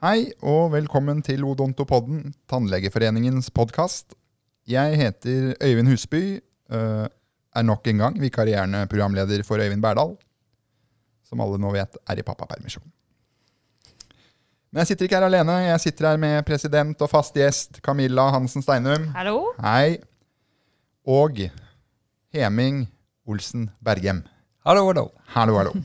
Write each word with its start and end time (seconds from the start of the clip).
Hei 0.00 0.30
og 0.48 0.70
velkommen 0.72 1.18
til 1.20 1.42
Odontopodden, 1.44 2.30
Tannlegeforeningens 2.48 3.50
podkast. 3.52 4.14
Jeg 4.64 4.96
heter 4.96 5.50
Øyvind 5.60 5.90
Husby, 5.92 6.40
øh, 6.72 7.04
er 7.56 7.62
nok 7.68 7.84
en 7.92 8.00
gang 8.00 8.16
vikarierende 8.20 8.86
programleder 8.86 9.44
for 9.44 9.60
Øyvind 9.60 9.82
Berdal, 9.84 10.16
som 11.28 11.44
alle 11.44 11.60
nå 11.60 11.74
vet 11.76 12.00
er 12.08 12.16
i 12.16 12.24
pappapermisjon. 12.24 12.88
Men 14.72 14.80
jeg 14.80 14.86
sitter 14.86 15.04
ikke 15.04 15.20
her 15.20 15.28
alene. 15.28 15.52
Jeg 15.68 15.80
sitter 15.80 16.08
her 16.08 16.16
med 16.16 16.48
president 16.48 17.02
og 17.02 17.10
fast 17.12 17.36
gjest 17.36 17.82
Camilla 17.84 18.30
Hansen 18.32 18.64
Steinum. 18.64 19.10
Hallo. 19.12 19.52
Hei. 19.60 19.98
Og 21.04 21.44
Heming 22.32 22.86
Olsen 23.28 23.68
Bergem. 23.84 24.24
Hallo, 24.64 24.86
hallo. 24.86 25.10
Hallo, 25.36 25.60
hallo. 25.60 25.76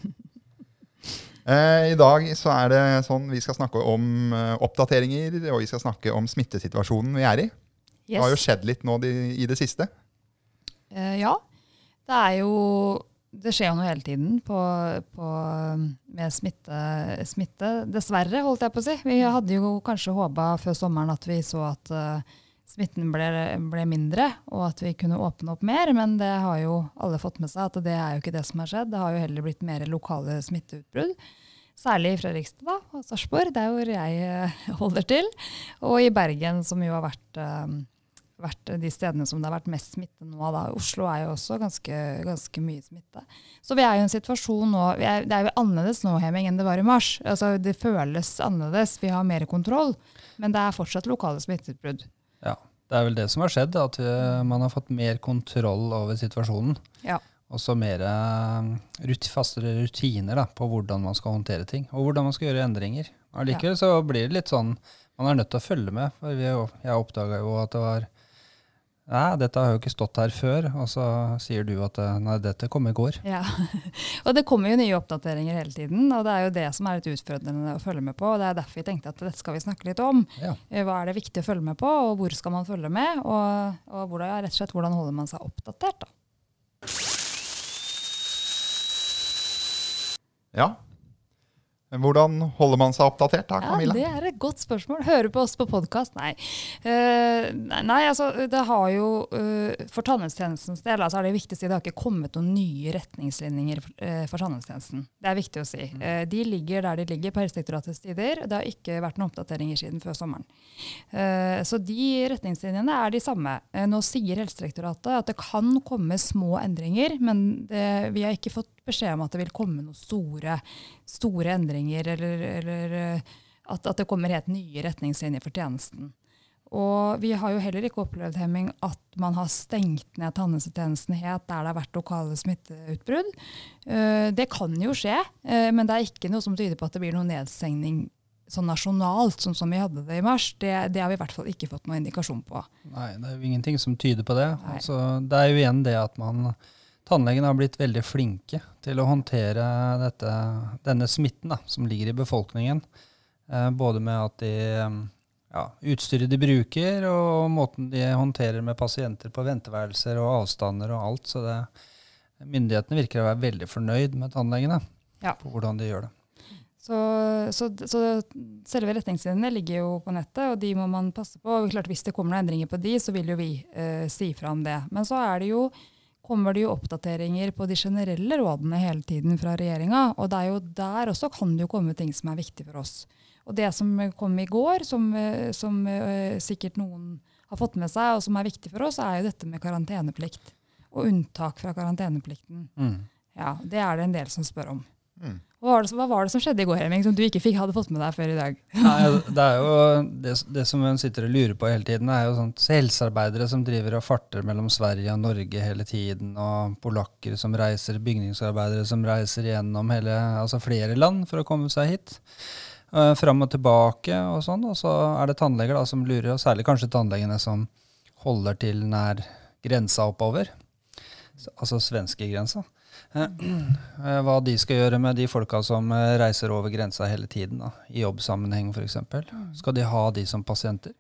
Eh, 1.46 1.92
I 1.92 1.98
dag 2.00 2.26
så 2.34 2.50
er 2.56 2.72
det 2.74 2.82
sånn 3.06 3.28
vi 3.30 3.42
skal 3.44 3.58
snakke 3.58 3.78
om 3.78 4.34
eh, 4.34 4.56
oppdateringer, 4.66 5.38
og 5.54 5.62
vi 5.62 5.68
skal 5.70 5.84
snakke 5.84 6.14
om 6.16 6.26
smittesituasjonen 6.30 7.20
vi 7.20 7.26
er 7.28 7.44
i. 7.44 7.50
Det 8.06 8.22
har 8.22 8.32
jo 8.34 8.40
skjedd 8.40 8.66
litt 8.66 8.86
nå 8.86 8.98
de, 9.02 9.12
i 9.38 9.46
det 9.50 9.58
siste. 9.60 9.86
Eh, 10.90 11.20
ja. 11.22 11.36
Det 12.06 12.18
er 12.22 12.40
jo 12.44 12.56
Det 13.36 13.52
skjer 13.52 13.68
jo 13.68 13.76
noe 13.76 13.88
hele 13.90 14.06
tiden 14.06 14.38
på, 14.46 14.58
på, 15.12 15.30
med 16.16 16.32
smitte, 16.32 16.78
smitte. 17.28 17.72
Dessverre, 17.92 18.46
holdt 18.46 18.64
jeg 18.64 18.72
på 18.72 18.80
å 18.80 18.86
si. 18.86 18.96
Vi 19.04 19.18
hadde 19.20 19.58
jo 19.58 19.74
kanskje 19.84 20.14
håpa 20.16 20.54
før 20.62 20.78
sommeren 20.78 21.12
at 21.12 21.28
vi 21.28 21.42
så 21.44 21.66
at 21.68 21.92
uh, 21.92 22.38
smitten 22.64 23.10
ble, 23.12 23.28
ble 23.74 23.84
mindre, 23.92 24.30
og 24.56 24.70
at 24.70 24.86
vi 24.86 24.94
kunne 24.96 25.20
åpne 25.20 25.52
opp 25.52 25.66
mer. 25.68 25.92
Men 25.98 26.16
det 26.22 26.32
har 26.46 26.62
jo 26.64 26.78
alle 26.96 27.20
fått 27.20 27.42
med 27.44 27.52
seg 27.52 27.66
at 27.68 27.82
det 27.84 27.98
er 27.98 28.16
jo 28.16 28.24
ikke 28.24 28.38
det 28.38 28.46
som 28.48 28.64
har 28.64 28.72
skjedd. 28.72 28.94
Det 28.94 29.04
har 29.04 29.18
jo 29.18 29.26
heller 29.26 29.48
blitt 29.50 29.68
mer 29.68 29.84
lokale 29.92 30.40
smitteutbrudd. 30.46 31.12
Særlig 31.76 32.14
i 32.16 32.20
Fredrikstad 32.22 32.68
da, 32.70 32.78
og 32.96 33.04
Sarpsborg, 33.04 33.52
der 33.56 33.74
hvor 33.74 33.90
jeg 33.92 34.22
eh, 34.24 34.62
holder 34.80 35.06
til. 35.10 35.28
Og 35.84 36.00
i 36.02 36.14
Bergen, 36.14 36.64
som 36.64 36.82
jo 36.84 36.94
har 36.96 37.04
vært, 37.04 37.40
eh, 37.42 37.74
vært 38.46 38.72
de 38.82 38.92
stedene 38.94 39.28
som 39.28 39.42
det 39.42 39.50
har 39.50 39.58
vært 39.58 39.68
mest 39.74 39.98
smitte 39.98 40.24
nå. 40.28 40.40
Da. 40.56 40.70
Oslo 40.76 41.10
er 41.12 41.26
jo 41.26 41.34
også 41.34 41.60
ganske, 41.60 42.00
ganske 42.26 42.64
mye 42.64 42.84
smitte. 42.86 43.26
Så 43.66 43.76
vi 43.76 43.84
er 43.84 43.98
jo 43.98 44.06
i 44.06 44.08
en 44.08 44.14
situasjon 44.14 44.72
nå 44.72 44.86
er, 44.96 45.28
Det 45.28 45.36
er 45.36 45.50
jo 45.50 45.56
annerledes 45.66 46.04
nå 46.08 46.16
Heming, 46.24 46.48
enn 46.48 46.62
det 46.62 46.68
var 46.68 46.80
i 46.80 46.88
mars. 46.88 47.18
Altså, 47.28 47.56
det 47.60 47.76
føles 47.82 48.32
annerledes. 48.44 48.96
Vi 49.04 49.12
har 49.12 49.28
mer 49.28 49.46
kontroll. 49.52 49.98
Men 50.40 50.56
det 50.56 50.64
er 50.64 50.76
fortsatt 50.76 51.12
lokale 51.12 51.44
smitteutbrudd. 51.44 52.08
Ja, 52.44 52.56
Det 52.88 52.98
er 53.00 53.08
vel 53.08 53.16
det 53.18 53.30
som 53.34 53.42
har 53.42 53.50
skjedd, 53.50 53.76
at 53.82 53.98
man 54.46 54.62
har 54.62 54.70
fått 54.70 54.92
mer 54.94 55.18
kontroll 55.18 55.90
over 55.96 56.16
situasjonen. 56.20 56.76
Ja. 57.04 57.20
Og 57.54 57.62
så 57.62 57.76
mer 57.78 58.02
rut, 59.06 59.28
fastere 59.30 59.76
rutiner 59.78 60.40
da, 60.42 60.48
på 60.50 60.66
hvordan 60.70 61.04
man 61.06 61.18
skal 61.18 61.38
håndtere 61.38 61.68
ting, 61.70 61.86
og 61.94 62.08
hvordan 62.08 62.28
man 62.28 62.36
skal 62.36 62.50
gjøre 62.50 62.66
endringer. 62.66 63.12
Allikevel 63.38 63.78
så 63.78 63.92
blir 64.08 64.30
det 64.30 64.40
litt 64.40 64.52
sånn 64.54 64.78
Man 65.16 65.30
er 65.30 65.38
nødt 65.38 65.48
til 65.54 65.62
å 65.62 65.64
følge 65.64 65.92
med. 65.96 66.12
for 66.20 66.36
vi, 66.36 66.44
Jeg 66.44 66.96
oppdaga 67.00 67.38
jo 67.40 67.56
at 67.62 67.72
det 67.72 67.80
var 67.84 68.08
Nei, 69.06 69.36
dette 69.38 69.62
har 69.62 69.70
jo 69.70 69.78
ikke 69.78 69.92
stått 69.94 70.18
her 70.18 70.32
før. 70.34 70.66
Og 70.82 70.88
så 70.90 71.04
sier 71.44 71.62
du 71.64 71.76
at 71.86 72.00
nei, 72.24 72.40
dette 72.42 72.66
kom 72.74 72.88
i 72.90 72.94
går. 72.96 73.20
Ja, 73.22 73.44
og 74.26 74.34
det 74.34 74.48
kommer 74.50 74.72
jo 74.74 74.80
nye 74.80 74.96
oppdateringer 74.98 75.60
hele 75.60 75.70
tiden. 75.76 76.08
Og 76.10 76.24
det 76.26 76.34
er 76.34 76.48
jo 76.48 76.56
det 76.56 76.66
som 76.74 76.90
er 76.90 76.98
litt 76.98 77.12
utfordrende 77.14 77.76
å 77.76 77.84
følge 77.84 78.02
med 78.08 78.18
på. 78.18 78.32
og 78.32 78.42
Det 78.42 78.48
er 78.50 78.58
derfor 78.58 78.82
vi 78.82 78.88
tenkte 78.88 79.14
at 79.14 79.22
dette 79.22 79.38
skal 79.38 79.54
vi 79.54 79.62
snakke 79.62 79.92
litt 79.92 80.02
om. 80.02 80.24
Ja. 80.42 80.56
Hva 80.90 80.98
er 81.04 81.12
det 81.12 81.20
viktig 81.20 81.44
å 81.44 81.48
følge 81.52 81.68
med 81.70 81.78
på, 81.78 81.92
og 82.10 82.18
hvor 82.18 82.34
skal 82.34 82.56
man 82.58 82.66
følge 82.66 82.90
med? 82.98 83.22
Og, 83.22 83.78
og 83.94 84.10
hvordan, 84.10 84.40
rett 84.42 84.58
og 84.58 84.58
slett, 84.58 84.74
hvordan 84.74 84.98
holder 84.98 85.20
man 85.22 85.30
seg 85.30 85.46
oppdatert? 85.46 86.02
da? 86.02 86.12
Ja. 90.56 90.76
Hvordan 92.02 92.40
holder 92.58 92.80
man 92.82 92.96
seg 92.96 93.06
oppdatert 93.06 93.48
da, 93.48 93.60
Camilla? 93.62 93.94
Ja, 93.94 94.10
Det 94.10 94.18
er 94.18 94.28
et 94.32 94.40
godt 94.42 94.62
spørsmål. 94.64 95.04
Høre 95.06 95.30
på 95.32 95.44
oss 95.44 95.54
på 95.56 95.68
podkast? 95.70 96.16
Nei. 96.18 96.32
Uh, 96.82 97.52
nei, 97.86 98.02
altså 98.10 98.32
det 98.50 98.64
har 98.68 98.88
jo 98.92 99.10
uh, 99.30 99.86
For 99.94 100.06
tannhelsetjenestens 100.06 100.82
del 100.86 101.04
altså 101.06 101.20
er 101.20 101.28
det 101.28 101.36
viktig 101.36 101.56
å 101.56 101.60
si 101.60 101.70
det 101.70 101.76
har 101.78 101.84
ikke 101.84 102.02
kommet 102.02 102.36
noen 102.36 102.52
nye 102.56 102.96
retningslinjer 102.96 103.84
for, 103.86 103.96
uh, 104.02 104.26
for 104.32 104.42
tannhelsetjenesten. 104.42 105.06
Det 105.22 105.32
er 105.32 105.40
viktig 105.40 105.62
å 105.62 105.68
si. 105.70 105.90
de 106.32 106.44
ligger 106.50 106.86
der 106.86 107.02
de 107.02 107.08
ligger 107.14 107.36
på 107.36 107.44
Helsedirektoratets 107.44 108.02
tider. 108.04 108.44
Det 108.50 108.60
har 108.60 108.70
ikke 108.70 109.00
vært 109.06 109.22
noen 109.22 109.30
oppdateringer 109.30 109.80
siden 109.80 110.02
før 110.04 110.18
sommeren. 110.18 110.46
så 111.66 111.78
de 111.82 112.08
retningslinjene 112.32 112.98
er 113.06 113.14
de 113.14 113.22
samme. 113.24 113.56
nå 113.90 114.02
sier 114.06 114.42
Helsedirektoratet 114.42 115.12
at 115.20 115.30
det 115.30 115.38
kan 115.40 115.72
komme 115.86 116.18
små 116.22 116.60
endringer, 116.62 117.18
men 117.22 117.68
det, 117.70 117.86
vi 118.16 118.26
har 118.26 118.36
ikke 118.36 118.54
fått 118.54 118.75
beskjed 118.86 119.16
om 119.16 119.26
at 119.26 119.34
det 119.34 119.44
vil 119.44 119.56
komme 119.56 119.82
noen 119.82 119.98
store, 119.98 120.60
store 121.10 121.56
endringer, 121.58 122.14
eller, 122.16 122.46
eller 122.60 122.96
at, 123.66 123.82
at, 123.82 123.98
det 123.98 124.08
kommer 124.10 124.34
helt 124.34 124.52
nye 124.52 124.86
retningslinjer 124.86 125.44
for 125.44 125.56
tjenesten. 125.56 126.14
Og 126.76 127.22
vi 127.22 127.32
har 127.38 127.54
jo 127.54 127.62
heller 127.62 127.86
ikke 127.86 128.02
opplevd 128.04 128.40
Hemming, 128.42 128.72
at 128.84 129.20
man 129.22 129.38
har 129.38 129.48
stengt 129.54 130.18
ned 130.20 130.34
tannhelsetjenesten 130.36 131.16
helt 131.22 131.46
der 131.46 131.62
det 131.62 131.72
har 131.72 131.78
vært 131.78 131.98
lokale 132.00 132.36
smitteutbrudd. 132.40 133.30
Eh, 133.86 134.30
det 134.36 134.50
kan 134.52 134.74
jo 134.82 134.96
skje, 134.98 135.20
eh, 135.46 135.70
men 135.72 135.86
det 135.86 135.96
er 135.96 136.10
ikke 136.10 136.32
noe 136.34 136.44
som 136.44 136.58
tyder 136.58 136.78
på 136.80 136.90
at 136.90 136.98
det 136.98 137.04
blir 137.06 137.16
noen 137.16 137.30
nedstengning 137.32 138.08
sånn 138.52 138.68
nasjonalt, 138.70 139.42
sånn 139.42 139.56
som 139.58 139.72
vi 139.74 139.80
hadde 139.82 140.04
det 140.06 140.20
i 140.20 140.26
mars. 140.26 140.52
Det, 140.62 140.72
det, 140.94 141.02
har 141.02 141.10
vi 141.10 141.18
i 141.18 141.22
hvert 141.22 141.34
fall 141.34 141.48
ikke 141.50 141.70
fått 141.72 141.88
noen 141.88 142.04
indikasjon 142.04 142.44
på. 142.46 142.62
Nei, 142.94 143.14
det 143.18 143.30
er 143.30 143.38
jo 143.38 143.50
ingenting 143.50 143.80
som 143.82 143.96
tyder 143.98 144.26
på 144.28 144.38
det. 144.38 144.52
Altså, 144.74 145.00
det 145.26 145.40
er 145.40 145.52
jo 145.52 145.62
igjen 145.62 145.82
det 145.86 145.96
at 145.98 146.20
man 146.22 146.52
Tannlegene 147.06 147.52
har 147.52 147.58
blitt 147.58 147.78
veldig 147.78 148.02
flinke 148.02 148.60
til 148.82 149.00
å 149.02 149.06
håndtere 149.06 149.66
dette, 150.02 150.32
denne 150.88 151.08
smitten 151.10 151.54
da, 151.54 151.60
som 151.70 151.86
ligger 151.86 152.10
i 152.10 152.18
befolkningen. 152.18 152.82
Eh, 153.52 153.70
både 153.78 154.02
med 154.02 154.24
at 154.24 154.40
de, 154.42 154.54
ja, 155.54 155.66
utstyret 155.94 156.32
de 156.32 156.40
bruker, 156.42 157.06
og 157.06 157.52
måten 157.54 157.92
de 157.94 158.02
håndterer 158.10 158.66
med 158.66 158.78
pasienter 158.80 159.30
på 159.30 159.46
venteværelser 159.46 160.18
og 160.18 160.32
avstander 160.42 160.96
og 160.96 161.04
alt. 161.12 161.30
Så 161.30 161.46
det, 161.46 161.60
myndighetene 162.42 163.00
virker 163.04 163.22
å 163.22 163.30
være 163.30 163.44
veldig 163.46 163.70
fornøyd 163.70 164.18
med 164.20 164.34
tannlegene 164.34 164.82
ja. 165.24 165.38
på 165.38 165.54
hvordan 165.54 165.78
de 165.78 165.92
gjør 165.92 166.08
det. 166.08 166.14
Så, 166.86 166.98
så, 167.54 167.72
så, 167.90 168.00
selve 168.70 168.94
retningslinjene 168.94 169.50
ligger 169.56 169.80
jo 169.80 169.94
på 170.06 170.14
nettet, 170.14 170.52
og 170.52 170.60
de 170.62 170.70
må 170.78 170.86
man 170.90 171.14
passe 171.16 171.40
på. 171.42 171.50
Og 171.50 171.72
klart 171.74 171.90
Hvis 171.90 172.06
det 172.06 172.14
kommer 172.14 172.36
noen 172.36 172.46
endringer 172.46 172.70
på 172.70 172.78
de, 172.82 172.98
så 173.02 173.14
vil 173.14 173.32
jo 173.34 173.38
vi 173.40 173.50
eh, 173.74 174.06
si 174.10 174.34
fra 174.38 174.52
om 174.54 174.62
det. 174.66 174.84
Men 174.94 175.06
så 175.06 175.18
er 175.22 175.42
det 175.42 175.50
jo 175.50 175.68
kommer 176.26 176.56
det 176.56 176.66
jo 176.66 176.74
oppdateringer 176.74 177.52
på 177.56 177.68
de 177.70 177.78
generelle 177.78 178.40
rådene 178.42 178.80
hele 178.82 179.06
tiden 179.06 179.38
fra 179.42 179.54
regjeringa. 179.60 180.08
Og 180.18 180.30
det 180.32 180.42
er 180.42 180.50
jo 180.52 180.60
der 180.82 181.12
også 181.14 181.30
kan 181.34 181.54
det 181.56 181.66
jo 181.66 181.72
komme 181.72 181.96
ting 181.98 182.12
som 182.16 182.32
er 182.32 182.42
viktig 182.42 182.66
for 182.68 182.82
oss. 182.82 183.06
Og 183.46 183.54
det 183.58 183.70
som 183.78 183.94
kom 184.18 184.38
i 184.42 184.48
går, 184.50 184.84
som, 184.88 185.12
som 185.54 185.84
uh, 185.86 186.38
sikkert 186.42 186.80
noen 186.82 187.20
har 187.52 187.60
fått 187.60 187.78
med 187.78 187.92
seg, 187.94 188.16
og 188.18 188.24
som 188.26 188.38
er 188.40 188.48
viktig 188.48 188.72
for 188.74 188.88
oss, 188.88 188.98
er 188.98 189.20
jo 189.20 189.28
dette 189.28 189.50
med 189.50 189.62
karanteneplikt. 189.62 190.50
Og 190.96 191.12
unntak 191.12 191.62
fra 191.62 191.76
karanteneplikten. 191.78 192.66
Mm. 192.74 192.98
Ja, 193.38 193.58
Det 193.62 193.82
er 193.84 193.98
det 193.98 194.08
en 194.08 194.16
del 194.16 194.32
som 194.34 194.48
spør 194.48 194.74
om. 194.74 194.84
Hva 195.66 195.72
var, 195.72 195.86
det, 195.86 195.96
hva 195.98 196.06
var, 196.06 196.28
det, 196.28 196.32
som 196.34 196.42
skjedde 196.44 196.62
i 196.62 196.68
går 196.68 196.78
Hemming, 196.78 197.02
som 197.02 197.16
du 197.16 197.24
ikke 197.26 197.40
fikk, 197.42 197.56
hadde 197.58 197.74
fått 197.74 197.88
med 197.90 198.02
deg 198.04 198.14
før 198.14 198.34
i 198.34 198.36
dag? 198.38 198.58
Nei, 198.84 198.98
det 199.38 199.46
jo 199.56 199.70
det, 200.22 200.34
det 200.54 200.66
som 200.70 200.84
hun 200.86 201.00
sitter 201.02 201.26
og 201.26 201.34
lurer 201.34 201.56
på 201.58 201.70
hele 201.72 201.88
tiden, 201.88 202.12
er 202.14 202.28
jo 202.28 202.36
sånt 202.38 202.66
helsearbeidere 202.70 203.48
som 203.50 203.64
driver 203.66 203.96
og 203.98 204.04
farter 204.06 204.46
mellom 204.46 204.68
Sverige 204.70 205.16
og 205.16 205.24
Norge 205.24 205.64
hele 205.64 205.88
tiden, 205.88 206.36
og 206.38 206.76
polakker 206.84 207.34
som 207.40 207.56
reiser, 207.58 207.98
bygningsarbeidere 208.04 208.86
som 208.86 209.08
reiser 209.08 209.50
gjennom 209.50 209.90
hele, 209.96 210.20
altså 210.44 210.62
flere 210.62 211.00
land 211.00 211.26
for 211.32 211.42
å 211.42 211.48
komme 211.48 211.72
seg 211.74 211.96
hit. 211.96 212.20
Uh, 212.94 213.16
fram 213.18 213.42
og 213.42 213.50
tilbake 213.56 214.20
og 214.36 214.44
sånn. 214.46 214.68
Og 214.70 214.78
så 214.78 214.92
er 215.16 215.32
det 215.32 215.40
tannleger 215.40 215.80
da, 215.80 215.88
som 215.90 216.06
lurer, 216.06 216.36
og 216.36 216.44
særlig 216.44 216.68
kanskje 216.68 216.92
tannlegene 216.94 217.40
som 217.42 217.66
holder 218.28 218.62
til 218.62 218.86
nær 218.92 219.24
grensa 219.66 220.06
oppover. 220.12 220.52
Altså 221.58 221.82
svenskegrensa. 221.82 222.62
Eh, 223.16 224.20
hva 224.26 224.36
de 224.44 224.58
skal 224.60 224.82
gjøre 224.82 225.00
med 225.02 225.16
de 225.20 225.28
folka 225.32 225.62
som 225.64 225.92
eh, 225.96 226.18
reiser 226.20 226.52
over 226.52 226.74
grensa 226.74 227.08
hele 227.08 227.30
tiden, 227.32 227.64
da, 227.64 227.72
i 227.88 228.04
jobbsammenheng 228.04 228.74
f.eks. 228.76 229.00
Mm. 229.32 229.50
Skal 229.56 229.78
de 229.78 229.88
ha 229.88 230.06
de 230.16 230.26
som 230.30 230.44
pasienter? 230.44 230.96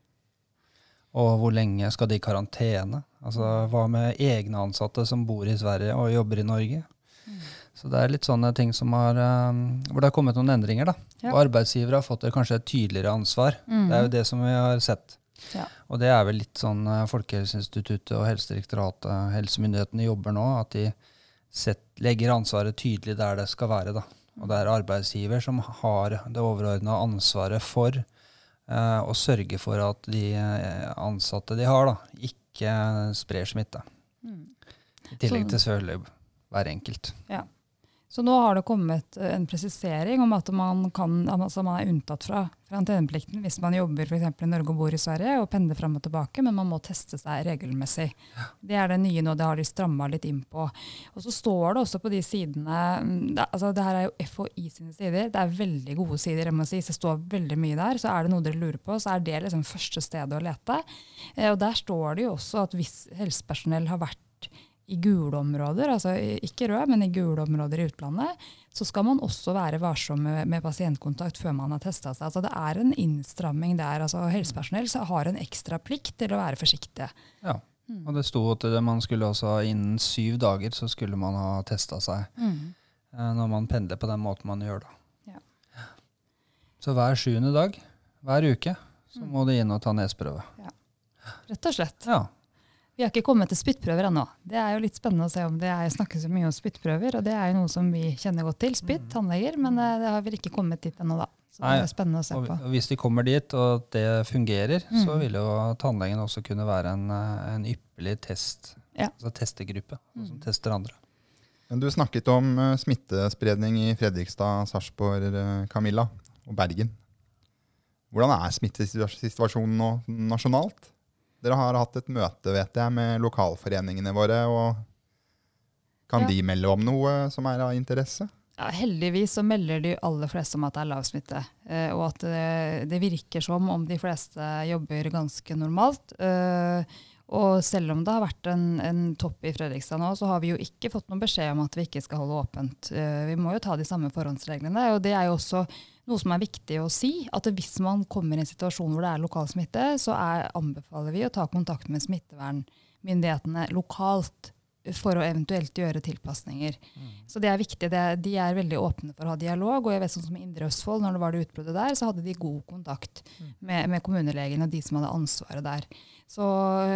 Og 1.15 1.37
hvor 1.39 1.53
lenge 1.55 1.87
skal 1.95 2.09
de 2.11 2.17
i 2.19 2.23
karantene? 2.23 3.03
Altså, 3.25 3.45
hva 3.71 3.85
med 3.91 4.19
egne 4.21 4.65
ansatte 4.67 5.05
som 5.07 5.23
bor 5.27 5.47
i 5.47 5.55
Sverige 5.57 5.95
og 5.95 6.11
jobber 6.11 6.41
i 6.41 6.47
Norge? 6.47 6.81
Mm. 7.25 7.37
Så 7.75 7.91
det 7.91 8.01
er 8.01 8.11
litt 8.11 8.27
sånne 8.27 8.51
ting 8.55 8.73
som 8.75 8.91
har, 8.95 9.17
um, 9.49 9.61
hvor 9.89 10.03
det 10.03 10.09
har 10.09 10.15
kommet 10.15 10.35
noen 10.35 10.51
endringer. 10.57 10.91
da. 10.91 10.95
Ja. 11.23 11.31
Og 11.31 11.39
arbeidsgivere 11.45 12.01
har 12.01 12.05
fått 12.05 12.27
kanskje 12.35 12.59
et 12.59 12.67
tydeligere 12.67 13.15
ansvar. 13.15 13.55
Mm. 13.67 13.87
Det 13.87 13.95
er 13.95 14.03
jo 14.03 14.11
det 14.11 14.25
som 14.27 14.43
vi 14.43 14.51
har 14.51 14.83
sett. 14.83 15.17
Ja. 15.55 15.65
Og 15.87 16.03
det 16.03 16.11
er 16.11 16.21
vel 16.27 16.39
litt 16.43 16.59
sånn 16.59 16.83
Folkehelseinstituttet 17.11 18.13
og 18.19 18.27
Helsedirektoratet, 18.27 19.33
helsemyndighetene 19.35 20.07
jobber 20.07 20.35
nå. 20.35 20.45
at 20.59 20.75
de 20.75 20.89
set, 21.55 21.81
legger 22.03 22.33
ansvaret 22.35 22.75
tydelig 22.77 23.15
der 23.19 23.39
det 23.39 23.47
skal 23.51 23.71
være. 23.71 23.95
Da. 23.95 24.03
Og 24.41 24.51
det 24.51 24.59
er 24.59 24.71
arbeidsgiver 24.73 25.43
som 25.43 25.61
har 25.63 26.17
det 26.27 26.43
overordna 26.43 26.99
ansvaret 27.03 27.63
for 27.63 27.95
eh, 27.95 29.01
å 29.01 29.15
sørge 29.15 29.59
for 29.61 29.81
at 29.83 30.11
de 30.11 30.27
eh, 30.35 30.91
ansatte 30.99 31.57
de 31.59 31.67
har, 31.69 31.91
da, 31.91 32.23
ikke 32.29 32.75
sprer 33.15 33.47
smitte. 33.47 33.83
Mm. 34.25 34.43
I 35.13 35.19
tillegg 35.21 35.47
til 35.51 35.61
selvfølgelig 35.61 36.01
hver 36.51 36.71
enkelt. 36.71 37.13
Ja. 37.31 37.45
Så 38.15 38.23
nå 38.23 38.31
har 38.39 38.55
det 38.55 38.61
kommet 38.63 39.17
eh, 39.17 39.33
en 39.35 39.43
presisering 39.47 40.21
om 40.23 40.31
at 40.33 40.47
man, 40.55 40.85
kan, 40.95 41.25
altså 41.27 41.65
man 41.67 41.81
er 41.81 41.89
unntatt 41.91 42.23
fra 42.23 42.45
karanteneplikten 42.69 43.41
hvis 43.43 43.57
man 43.59 43.75
jobber 43.75 44.07
for 44.07 44.23
i 44.23 44.47
Norge 44.47 44.71
og 44.71 44.79
bor 44.79 44.95
i 44.95 44.99
Sverige 44.99 45.41
og 45.41 45.49
pendler 45.51 45.75
fram 45.75 45.97
og 45.99 46.05
tilbake, 46.05 46.39
men 46.45 46.55
man 46.55 46.69
må 46.69 46.79
teste 46.79 47.19
seg 47.19 47.43
regelmessig. 47.43 48.07
Det 48.63 48.77
er 48.79 48.93
det 48.93 49.01
nye 49.03 49.23
nå, 49.25 49.35
det 49.35 49.43
har 49.43 49.59
de 49.59 49.67
stramma 49.67 50.07
litt 50.13 50.23
inn 50.29 50.39
på. 50.47 50.63
Og 51.11 51.25
så 51.25 51.33
står 51.41 51.75
det 51.75 51.83
også 51.83 51.99
på 52.05 52.13
de 52.13 52.21
sidene 52.23 52.79
det, 53.35 53.49
altså 53.49 53.73
det 53.75 53.83
her 53.83 53.99
er 53.99 54.07
jo 54.07 54.29
FHI 54.31 54.65
sine 54.71 54.95
sider, 54.95 55.29
det 55.33 55.41
er 55.41 55.55
veldig 55.59 55.99
gode 55.99 56.19
sider, 56.21 56.47
jeg 56.47 56.55
må 56.55 56.69
si, 56.71 56.79
så 56.79 56.93
det 56.93 56.99
står 57.01 57.23
veldig 57.35 57.59
mye 57.65 57.79
der. 57.81 57.99
Så 57.99 58.13
er 58.13 58.23
det 58.23 58.31
noe 58.31 58.45
dere 58.47 58.61
lurer 58.61 58.79
på, 58.79 58.95
så 58.95 59.17
er 59.17 59.27
det 59.27 59.43
liksom 59.43 59.67
første 59.67 60.03
stedet 60.07 60.39
å 60.39 60.45
lete. 60.47 60.79
Eh, 61.35 61.51
og 61.51 61.59
der 61.59 61.75
står 61.83 62.15
det 62.15 62.29
jo 62.29 62.37
også 62.37 62.63
at 62.63 62.79
hvis 62.79 62.95
helsepersonell 63.19 63.91
har 63.91 63.99
vært 64.07 64.23
i 64.85 64.97
gule 65.01 65.37
områder, 65.39 65.89
altså 65.89 66.13
ikke 66.45 66.67
røde, 66.69 66.91
men 66.91 67.03
i 67.07 67.11
gule 67.13 67.41
områder 67.41 67.81
i 67.81 67.87
utlandet, 67.89 68.43
så 68.75 68.85
skal 68.85 69.05
man 69.07 69.21
også 69.23 69.55
være 69.55 69.79
varsom 69.81 70.21
med, 70.21 70.43
med 70.51 70.61
pasientkontakt 70.61 71.39
før 71.41 71.55
man 71.57 71.73
har 71.73 71.81
testa 71.81 72.13
seg. 72.13 72.27
Altså 72.27 72.43
det 72.45 72.51
er 72.53 72.81
en 72.81 72.91
innstramming 73.01 73.77
der. 73.79 74.03
altså 74.05 74.27
Helsepersonell 74.29 74.89
har 75.09 75.31
en 75.31 75.39
ekstra 75.41 75.79
plikt 75.81 76.17
til 76.21 76.35
å 76.35 76.41
være 76.41 76.59
forsiktige. 76.59 77.09
Ja, 77.41 77.57
og 77.95 78.13
det 78.17 78.25
sto 78.27 78.43
at 78.53 78.65
man 78.85 79.01
skulle 79.01 79.29
også 79.29 79.57
innen 79.65 79.97
syv 80.01 80.37
dager 80.41 80.73
så 80.75 80.89
skulle 80.91 81.17
man 81.19 81.37
ha 81.37 81.49
testa 81.67 82.01
seg. 82.03 82.27
Mm. 82.37 82.73
Eh, 83.15 83.33
når 83.39 83.51
man 83.51 83.67
pendler 83.71 83.99
på 84.01 84.09
den 84.09 84.21
måten 84.21 84.49
man 84.49 84.63
gjør 84.65 84.83
da. 84.85 84.95
Ja. 85.33 85.41
Så 86.83 86.95
hver 86.97 87.17
sjuende 87.19 87.53
dag, 87.55 87.77
hver 88.25 88.49
uke, 88.51 88.75
så 89.13 89.23
mm. 89.23 89.29
må 89.31 89.45
du 89.47 89.53
inn 89.55 89.73
og 89.73 89.83
ta 89.85 89.93
nesprøve. 89.95 90.43
Ja. 90.61 90.73
Rett 91.49 91.69
og 91.71 91.77
slett. 91.77 92.09
Ja. 92.09 92.25
Vi 92.95 93.03
har 93.03 93.11
ikke 93.11 93.25
kommet 93.27 93.49
til 93.51 93.59
spyttprøver 93.59 94.07
ennå. 94.07 94.23
Det 94.47 94.55
er 94.55 94.71
jo 94.71 94.83
litt 94.85 94.95
spennende 94.95 95.27
å 95.27 95.31
se 95.31 95.41
om 95.43 95.57
det 95.59 95.67
er, 95.67 95.89
snakkes 95.91 96.23
så 96.23 96.29
mye 96.31 96.47
om 96.47 96.53
spyttprøver, 96.55 97.17
og 97.19 97.25
det 97.25 97.33
er 97.35 97.49
jo 97.51 97.57
noe 97.57 97.71
som 97.71 97.89
vi 97.91 98.13
kjenner 98.15 98.47
godt 98.47 98.61
til, 98.63 98.77
spytt, 98.79 99.03
mm. 99.03 99.09
tannleger, 99.11 99.57
men 99.59 99.81
eh, 99.83 99.97
det 99.99 100.13
har 100.13 100.23
vel 100.23 100.37
ikke 100.37 100.53
kommet 100.55 100.85
dit 100.85 101.01
ennå, 101.03 101.17
da. 101.19 101.27
Så 101.51 101.63
det 101.63 101.73
er 101.81 101.89
spennende 101.91 102.21
å 102.23 102.27
se 102.27 102.39
på. 102.39 102.55
Og 102.55 102.71
hvis 102.71 102.87
de 102.91 102.97
kommer 102.99 103.27
dit, 103.27 103.55
og 103.55 103.83
det 103.95 104.05
fungerer, 104.27 104.87
mm. 104.87 105.01
så 105.03 105.19
vil 105.19 105.35
jo 105.39 105.43
tannlegen 105.79 106.23
også 106.23 106.43
kunne 106.47 106.67
være 106.67 106.95
en, 106.95 107.05
eh, 107.17 107.43
en 107.57 107.67
ypperlig 107.75 108.15
test, 108.29 108.73
ja. 108.95 109.09
altså 109.09 109.33
testegruppe, 109.43 109.99
mm. 110.15 110.25
som 110.31 110.39
tester 110.47 110.79
andre. 110.79 110.95
Du 111.75 111.91
snakket 111.91 112.31
om 112.31 112.55
eh, 112.55 112.73
smittespredning 112.79 113.81
i 113.89 113.93
Fredrikstad, 113.99 114.71
Sarpsborg, 114.71 115.35
Camilla 115.71 116.07
og 116.47 116.55
Bergen. 116.55 116.95
Hvordan 118.15 118.37
er 118.39 118.55
smittesituasjonen 118.55 119.79
nå 119.83 119.95
nasjonalt? 120.31 120.94
Dere 121.45 121.59
har 121.59 121.77
hatt 121.77 121.99
et 121.99 122.07
møte 122.09 122.53
vet 122.55 122.79
jeg, 122.79 122.93
med 122.95 123.21
lokalforeningene 123.21 124.13
våre. 124.15 124.39
og 124.49 124.81
Kan 126.09 126.25
ja. 126.25 126.31
de 126.31 126.41
melde 126.47 126.71
om 126.71 126.81
noe 126.81 127.13
som 127.33 127.45
er 127.51 127.61
av 127.67 127.75
interesse? 127.77 128.25
Ja, 128.55 128.69
heldigvis 128.71 129.33
så 129.35 129.43
melder 129.43 129.81
de 129.83 129.97
aller 130.07 130.31
fleste 130.31 130.55
om 130.55 130.63
at 130.63 130.77
det 130.77 130.85
er 130.85 130.89
lav 130.93 131.03
smitte. 131.05 131.41
Eh, 131.67 131.89
og 131.91 132.05
at 132.07 132.23
det, 132.23 132.45
det, 132.89 133.01
virker 133.03 133.43
som 133.43 133.67
om 133.69 133.83
de 133.85 133.97
fleste 133.99 134.47
jobber 134.69 135.11
ganske 135.11 135.57
normalt. 135.59 136.15
Eh, 136.17 136.97
og 137.33 137.63
selv 137.65 137.89
om 137.95 138.03
det 138.05 138.13
har 138.13 138.21
vært 138.21 138.47
en, 138.51 138.65
en, 138.85 139.01
topp 139.17 139.47
i 139.47 139.53
Fredrikstad 139.55 139.97
nå, 139.97 140.11
så 140.17 140.29
har 140.29 140.43
vi 140.43 140.51
jo 140.51 140.59
ikke 140.61 140.91
fått 140.93 141.07
noen 141.09 141.23
beskjed 141.23 141.55
om 141.55 141.63
at 141.63 141.77
vi 141.77 141.87
ikke 141.87 142.03
skal 142.05 142.21
holde 142.21 142.37
åpent. 142.43 142.91
Eh, 142.93 143.23
vi 143.31 143.37
må 143.39 143.55
jo 143.55 143.63
ta 143.65 143.77
de 143.79 143.87
samme 143.87 144.11
forhåndsreglene. 144.13 144.91
og 144.93 145.01
det 145.01 145.15
er 145.17 145.25
jo 145.29 145.39
også 145.39 145.63
noe 146.05 146.21
som 146.21 146.35
er 146.35 146.43
viktig 146.43 146.77
å 146.83 146.89
si, 146.93 147.25
at 147.33 147.49
hvis 147.49 147.79
man 147.81 148.03
kommer 148.05 148.37
i 148.37 148.45
en 148.45 148.49
situasjon 148.49 148.93
hvor 148.93 149.01
det 149.01 149.13
er 149.15 149.23
lokal 149.23 149.49
smitte, 149.49 149.87
så 150.01 150.13
er, 150.13 150.51
anbefaler 150.53 151.15
vi 151.15 151.25
å 151.25 151.33
ta 151.33 151.47
kontakt 151.49 151.89
med 151.89 152.05
smittevernmyndighetene 152.05 153.71
lokalt 153.73 154.53
for 154.93 155.17
å 155.17 155.23
eventuelt 155.25 155.77
gjøre 155.81 156.01
tilpasninger. 156.05 156.75
Mm. 156.93 157.13
Så 157.31 157.41
det 157.41 157.49
er 157.49 157.61
viktig. 157.61 157.89
Det, 157.89 158.03
de 158.21 158.35
er 158.41 158.57
veldig 158.57 158.77
åpne 158.81 159.15
for 159.15 159.25
å 159.25 159.33
ha 159.33 159.39
dialog. 159.39 159.87
Og 159.87 159.95
jeg 159.95 160.03
vet 160.03 160.13
sånn 160.13 160.27
som 160.27 160.37
i 160.37 160.43
Indre 160.45 160.69
Østfold, 160.69 161.01
når 161.05 161.15
det 161.15 161.23
var 161.23 161.33
det 161.33 161.45
utbruddet 161.45 161.77
der, 161.77 161.95
så 161.97 162.11
hadde 162.11 162.25
de 162.25 162.35
god 162.37 162.61
kontakt 162.69 163.23
mm. 163.39 163.49
med, 163.59 163.89
med 163.95 164.05
kommunelegen 164.05 164.65
og 164.65 164.71
de 164.73 164.83
som 164.85 164.99
hadde 164.99 165.13
ansvaret 165.15 165.65
der. 165.65 165.89
Så, 166.29 166.45